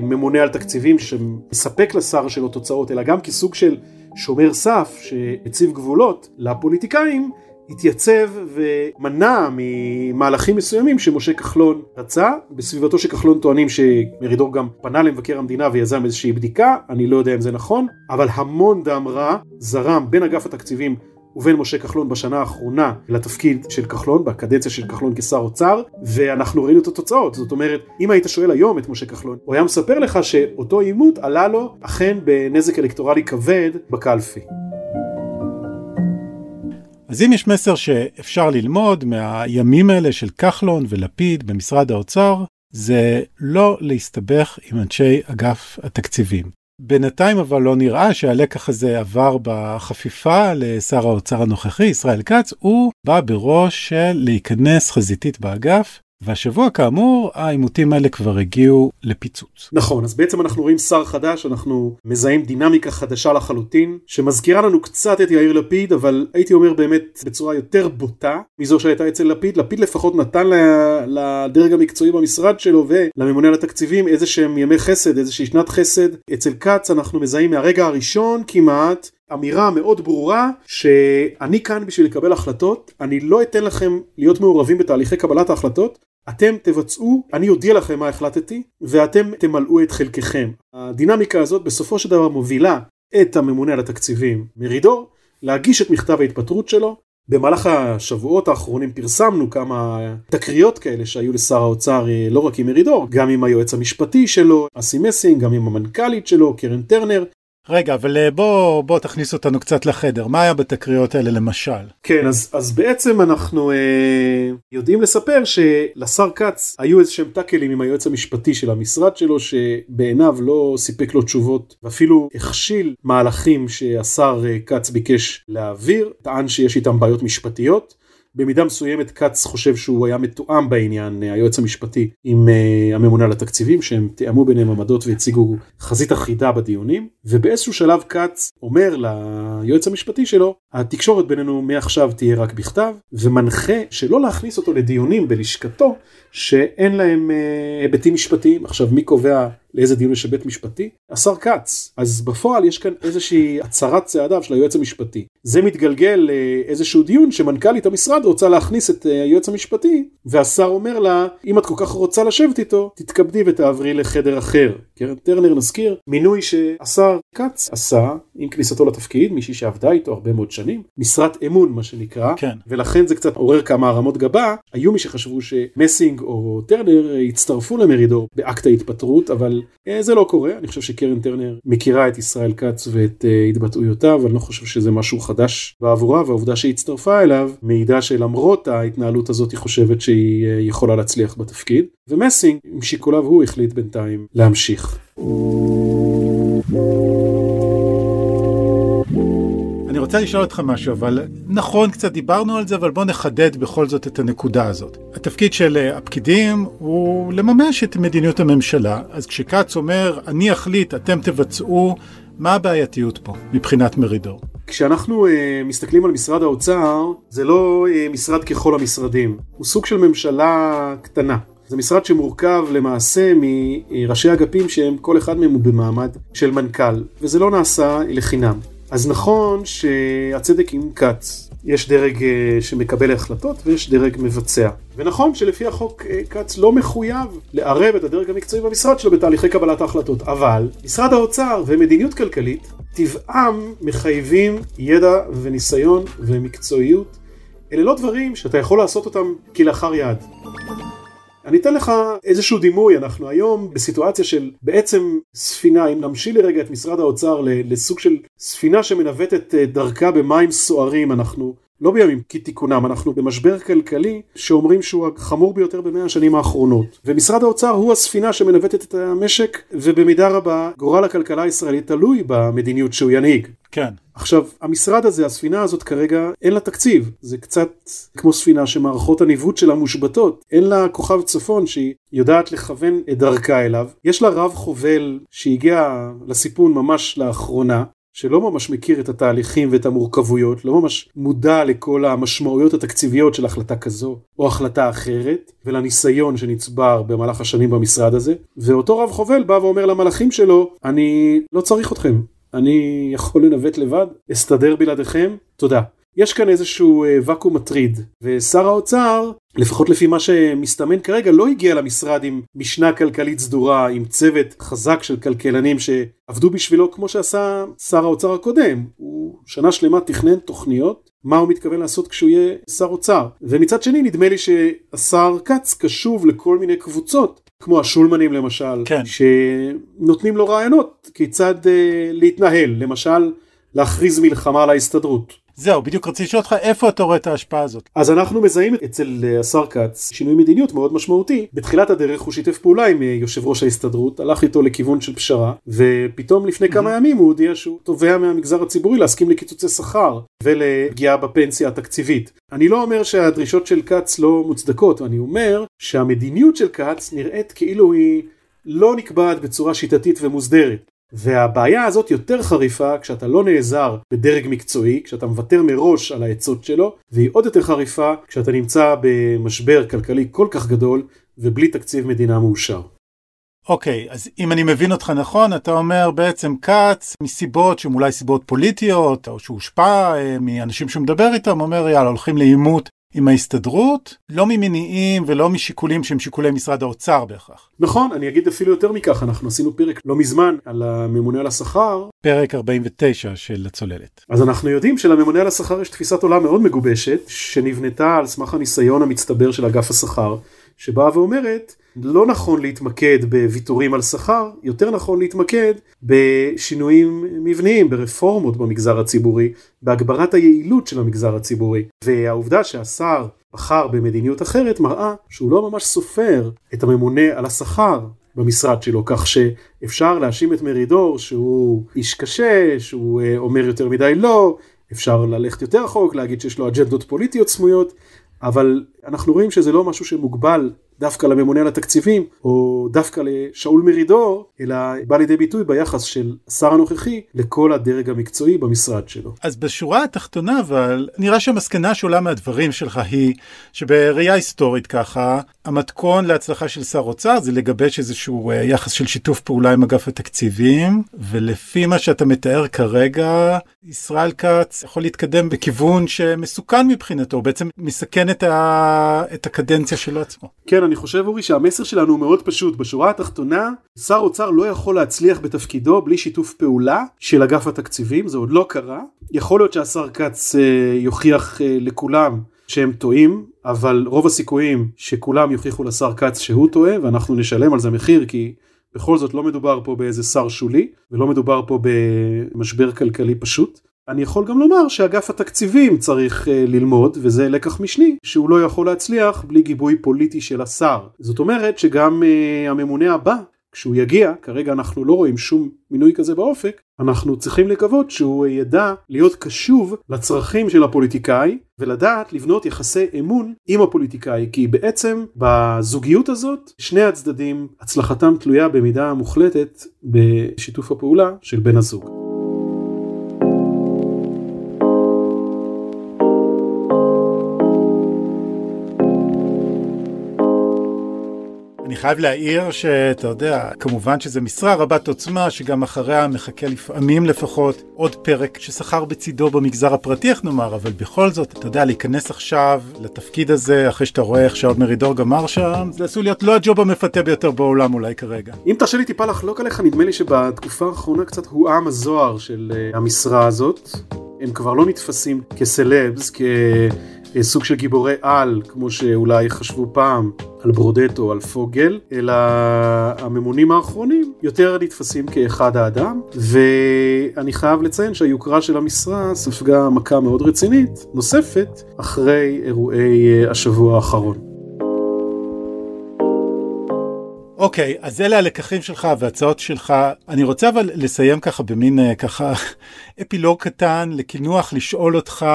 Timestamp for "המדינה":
15.38-15.68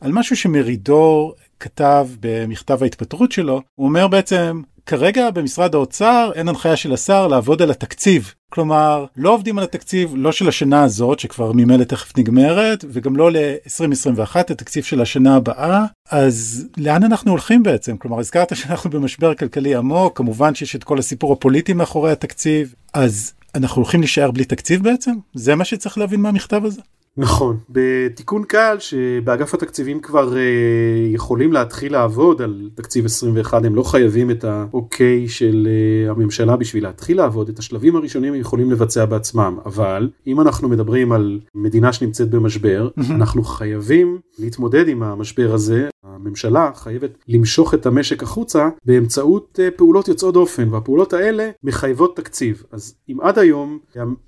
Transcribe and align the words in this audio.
על 0.00 0.12
משהו 0.12 0.36
שמרידור 0.36 1.34
כתב 1.60 2.08
במכתב 2.20 2.82
ההתפטרות 2.82 3.32
שלו, 3.32 3.62
הוא 3.74 3.86
אומר 3.88 4.08
בעצם, 4.08 4.62
כרגע 4.86 5.30
במשרד 5.30 5.74
האוצר 5.74 6.30
אין 6.34 6.48
הנחיה 6.48 6.76
של 6.76 6.92
השר 6.92 7.26
לעבוד 7.26 7.62
על 7.62 7.70
התקציב. 7.70 8.34
כלומר, 8.50 9.06
לא 9.16 9.30
עובדים 9.30 9.58
על 9.58 9.64
התקציב 9.64 10.12
לא 10.16 10.32
של 10.32 10.48
השנה 10.48 10.82
הזאת, 10.82 11.20
שכבר 11.20 11.52
ממילא 11.52 11.84
תכף 11.84 12.18
נגמרת, 12.18 12.84
וגם 12.88 13.16
לא 13.16 13.32
ל-2021, 13.32 14.36
התקציב 14.36 14.84
של 14.84 15.00
השנה 15.00 15.36
הבאה. 15.36 15.84
אז 16.10 16.68
לאן 16.76 17.04
אנחנו 17.04 17.30
הולכים 17.30 17.62
בעצם? 17.62 17.96
כלומר, 17.96 18.20
הזכרת 18.20 18.56
שאנחנו 18.56 18.90
במשבר 18.90 19.34
כלכלי 19.34 19.74
עמוק, 19.74 20.18
כמובן 20.18 20.54
שיש 20.54 20.76
את 20.76 20.84
כל 20.84 20.98
הסיפור 20.98 21.32
הפוליטי 21.32 21.72
מאחורי 21.72 22.12
התקציב, 22.12 22.74
אז 22.94 23.32
אנחנו 23.54 23.82
הולכים 23.82 24.00
להישאר 24.00 24.30
בלי 24.30 24.44
תקציב 24.44 24.82
בעצם? 24.82 25.12
זה 25.34 25.54
מה 25.54 25.64
שצריך 25.64 25.98
להבין 25.98 26.20
מהמכתב 26.20 26.64
הזה? 26.64 26.80
נכון, 27.16 27.56
בתיקון 27.70 28.44
קל 28.44 28.76
שבאגף 28.78 29.54
התקציבים 29.54 30.00
כבר 30.00 30.36
אה, 30.36 30.42
יכולים 31.08 31.52
להתחיל 31.52 31.92
לעבוד 31.92 32.42
על 32.42 32.70
תקציב 32.74 33.04
21, 33.04 33.64
הם 33.64 33.74
לא 33.74 33.82
חייבים 33.82 34.30
את 34.30 34.44
האוקיי 34.44 35.28
של 35.28 35.68
אה, 35.70 36.10
הממשלה 36.10 36.56
בשביל 36.56 36.84
להתחיל 36.84 37.16
לעבוד, 37.16 37.48
את 37.48 37.58
השלבים 37.58 37.96
הראשונים 37.96 38.34
הם 38.34 38.40
יכולים 38.40 38.70
לבצע 38.70 39.04
בעצמם, 39.04 39.58
אבל 39.66 40.10
אם 40.26 40.40
אנחנו 40.40 40.68
מדברים 40.68 41.12
על 41.12 41.40
מדינה 41.54 41.92
שנמצאת 41.92 42.30
במשבר, 42.30 42.88
אנחנו 43.10 43.42
חייבים 43.42 44.18
להתמודד 44.38 44.88
עם 44.88 45.02
המשבר 45.02 45.54
הזה, 45.54 45.88
הממשלה 46.04 46.70
חייבת 46.74 47.10
למשוך 47.28 47.74
את 47.74 47.86
המשק 47.86 48.22
החוצה 48.22 48.68
באמצעות 48.84 49.60
אה, 49.62 49.70
פעולות 49.70 50.08
יוצאות 50.08 50.34
דופן, 50.34 50.68
והפעולות 50.68 51.12
האלה 51.12 51.50
מחייבות 51.62 52.16
תקציב. 52.16 52.62
אז 52.72 52.94
אם 53.08 53.20
עד 53.20 53.38
היום 53.38 53.78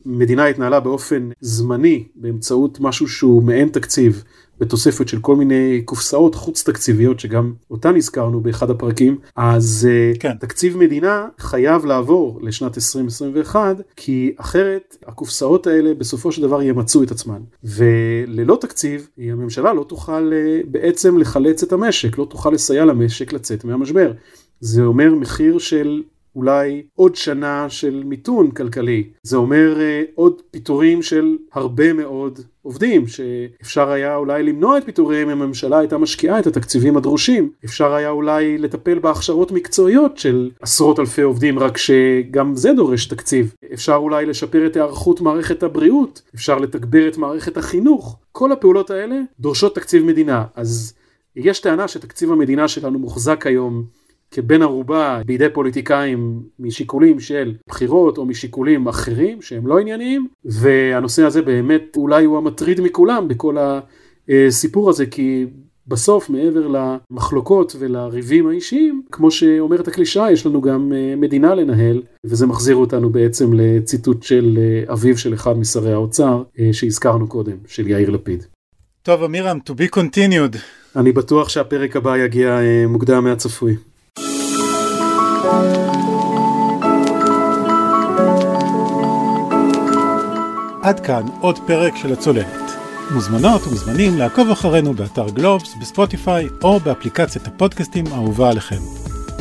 המדינה 0.05 0.47
התנהלה 0.47 0.81
באופן 0.81 1.31
זמני 1.41 2.05
באמצעות 2.15 2.81
משהו 2.81 3.09
שהוא 3.09 3.43
מעין 3.43 3.69
תקציב, 3.69 4.25
בתוספת 4.61 5.09
של 5.09 5.21
כל 5.21 5.37
מיני 5.37 5.83
קופסאות 5.85 6.35
חוץ 6.35 6.63
תקציביות 6.63 7.21
שגם 7.21 7.53
אותן 7.71 7.97
הזכרנו 7.97 8.41
באחד 8.41 8.71
הפרקים 8.71 9.19
אז 9.37 9.89
אה, 9.91 10.13
כן. 10.21 10.37
תקציב 10.41 10.77
מדינה 10.77 11.27
חייב 11.39 11.87
לעבור 11.87 12.41
לשנת 12.43 12.77
2021 12.77 13.77
כי 13.97 14.35
אחרת 14.37 14.97
הקופסאות 15.07 15.67
האלה 15.67 15.95
בסופו 15.95 16.33
של 16.33 16.43
דבר 16.43 16.63
ימצו 16.63 17.03
את 17.03 17.11
עצמן 17.11 17.41
וללא 17.65 18.59
תקציב 18.61 19.09
הממשלה 19.19 19.73
לא 19.73 19.85
תוכל 19.89 20.33
אה, 20.33 20.61
בעצם 20.71 21.19
לחלץ 21.19 21.63
את 21.63 21.73
המשק 21.73 22.19
לא 22.19 22.25
תוכל 22.25 22.51
לסייע 22.51 22.85
למשק 22.85 23.33
לצאת 23.33 23.65
מהמשבר. 23.65 24.13
זה 24.61 24.83
אומר 24.85 25.15
מחיר 25.15 25.59
של 25.59 26.03
אולי 26.37 26.83
עוד 26.95 27.15
שנה 27.15 27.67
של 27.69 28.03
מיתון 28.05 28.51
כלכלי. 28.51 29.05
זה 29.23 29.37
אומר 29.37 29.77
uh, 29.77 30.11
עוד 30.15 30.43
פיטורים 30.51 31.03
של 31.03 31.37
הרבה 31.53 31.93
מאוד 31.93 32.41
עובדים, 32.63 33.07
שאפשר 33.07 33.91
היה 33.91 34.17
אולי 34.17 34.43
למנוע 34.43 34.79
את 34.79 34.85
פיטוריהם 34.85 35.31
אם 35.31 35.43
הממשלה 35.43 35.79
הייתה 35.79 35.99
משקיעה 35.99 36.39
את 36.39 36.47
התקציבים 36.47 36.97
הדרושים. 36.97 37.51
אפשר 37.65 37.95
היה 37.95 38.11
אולי 38.11 38.59
לטפל 38.59 38.99
בהכשרות 38.99 39.53
מקצועיות 39.53 40.19
של 40.19 40.51
עשרות 40.61 41.01
אלפי 41.01 41.23
עובדים, 41.23 41.59
רק 41.59 41.77
שגם 41.77 42.55
זה 42.55 42.73
דורש 42.73 43.07
תקציב. 43.07 43.55
אפשר 43.73 43.95
אולי 43.95 44.27
לשפר 44.27 44.67
את 44.67 44.77
היערכות 44.77 45.21
מערכת 45.21 45.63
הבריאות, 45.63 46.23
אפשר 46.35 46.59
לתגבר 46.59 47.09
את 47.09 47.19
מערכת 47.19 47.57
החינוך. 47.57 48.19
כל 48.33 48.53
הפעולות 48.53 48.91
האלה 48.91 49.17
דורשות 49.41 49.75
תקציב 49.75 50.05
מדינה. 50.05 50.45
אז 50.55 50.95
יש 51.37 51.61
טענה 51.61 51.89
שתקציב 51.89 52.33
המדינה 52.33 52.69
שלנו 52.69 52.99
מוחזק 52.99 53.47
היום 53.47 53.85
כבן 54.37 54.63
ערובה 54.63 55.21
בידי 55.27 55.49
פוליטיקאים 55.53 56.43
משיקולים 56.59 57.21
של 57.21 57.55
בחירות 57.69 58.19
או 58.19 58.25
משיקולים 58.25 58.89
אחרים 58.89 59.43
שהם 59.43 59.67
לא 59.67 59.79
ענייניים 59.79 60.27
והנושא 60.45 61.23
הזה 61.23 61.43
באמת 61.43 61.97
אולי 61.97 62.25
הוא 62.25 62.39
המטריד 62.39 62.81
מכולם 62.81 63.29
בכל 63.29 63.57
הסיפור 64.29 64.91
הזה 64.91 65.07
כי 65.07 65.47
בסוף 65.89 66.31
מעבר 66.31 66.69
למחלוקות 66.69 67.77
ולריבים 67.79 68.47
האישיים 68.47 69.03
כמו 69.13 69.31
שאומרת 69.31 69.89
הקלישאה 69.89 70.33
יש 70.33 70.47
לנו 70.47 70.61
גם 70.61 70.93
אה, 70.93 71.15
מדינה 71.17 71.55
לנהל 71.55 72.03
וזה 72.25 72.47
מחזיר 72.47 72.77
אותנו 72.77 73.11
בעצם 73.11 73.53
לציטוט 73.53 74.23
של 74.23 74.59
אה, 74.59 74.93
אביו 74.93 75.19
של 75.19 75.35
אחד 75.35 75.59
משרי 75.59 75.93
האוצר 75.93 76.43
אה, 76.59 76.69
שהזכרנו 76.73 77.29
קודם 77.29 77.57
של 77.67 77.89
יאיר 77.89 78.11
לפיד. 78.11 78.45
טוב 79.03 79.23
אמירם 79.23 79.59
to 79.69 79.73
be 79.73 79.97
continued. 79.99 80.57
אני 80.97 81.13
בטוח 81.13 81.49
שהפרק 81.49 81.97
הבא 81.97 82.19
יגיע 82.19 82.59
מוקדם 82.89 83.25
מהצפוי. 83.25 83.77
עד 90.83 91.01
כאן 91.01 91.23
עוד 91.41 91.59
פרק 91.67 91.97
של 91.97 92.13
הצוללת. 92.13 92.73
מוזמנות 93.11 93.67
ומוזמנים 93.67 94.19
לעקוב 94.19 94.51
אחרינו 94.51 94.95
באתר 94.95 95.29
גלובס, 95.31 95.75
בספוטיפיי 95.81 96.49
או 96.63 96.81
באפליקציית 96.81 97.47
הפודקאסטים 97.47 98.05
האהובה 98.13 98.51
עליכם. 98.51 98.81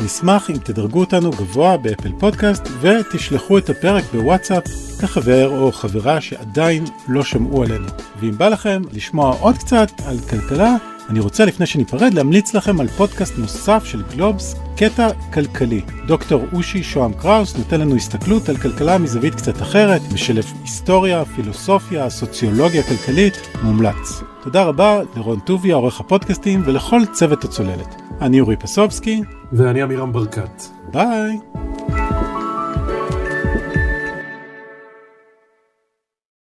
נשמח 0.04 0.50
אם 0.50 0.56
תדרגו 0.56 1.00
אותנו 1.00 1.30
גבוה 1.30 1.76
באפל 1.76 2.12
פודקאסט 2.18 2.68
ותשלחו 2.80 3.58
את 3.58 3.70
הפרק 3.70 4.04
בוואטסאפ 4.12 4.64
לחבר 5.02 5.60
או 5.60 5.72
חברה 5.72 6.20
שעדיין 6.20 6.84
לא 7.08 7.24
שמעו 7.24 7.62
עלינו. 7.62 7.86
ואם 8.20 8.38
בא 8.38 8.48
לכם 8.48 8.82
לשמוע 8.92 9.36
עוד 9.40 9.58
קצת 9.58 9.88
על 10.06 10.18
כלכלה, 10.18 10.76
אני 11.10 11.20
רוצה 11.20 11.44
לפני 11.44 11.66
שניפרד 11.66 12.14
להמליץ 12.14 12.54
לכם 12.54 12.80
על 12.80 12.88
פודקאסט 12.88 13.38
נוסף 13.38 13.84
של 13.84 14.02
גלובס, 14.14 14.54
קטע 14.76 15.08
כלכלי. 15.32 15.80
דוקטור 16.06 16.44
אושי 16.52 16.82
שוהם 16.82 17.12
קראוס 17.12 17.56
נותן 17.56 17.80
לנו 17.80 17.96
הסתכלות 17.96 18.48
על 18.48 18.56
כלכלה 18.56 18.98
מזווית 18.98 19.34
קצת 19.34 19.62
אחרת, 19.62 20.00
משלב 20.12 20.44
היסטוריה, 20.62 21.24
פילוסופיה, 21.24 22.10
סוציולוגיה 22.10 22.82
כלכלית, 22.82 23.34
מומלץ. 23.62 24.22
תודה 24.42 24.62
רבה 24.62 25.00
לרון 25.16 25.40
טוביה, 25.40 25.76
עורך 25.76 26.00
הפודקאסטים, 26.00 26.62
ולכל 26.64 27.00
צוות 27.12 27.44
הצוללת. 27.44 28.02
אני 28.20 28.40
אורי 28.40 28.56
פסובסקי. 28.56 29.22
ואני 29.52 29.82
עמירם 29.82 30.12
ברקת. 30.12 30.62
ביי. 30.92 31.38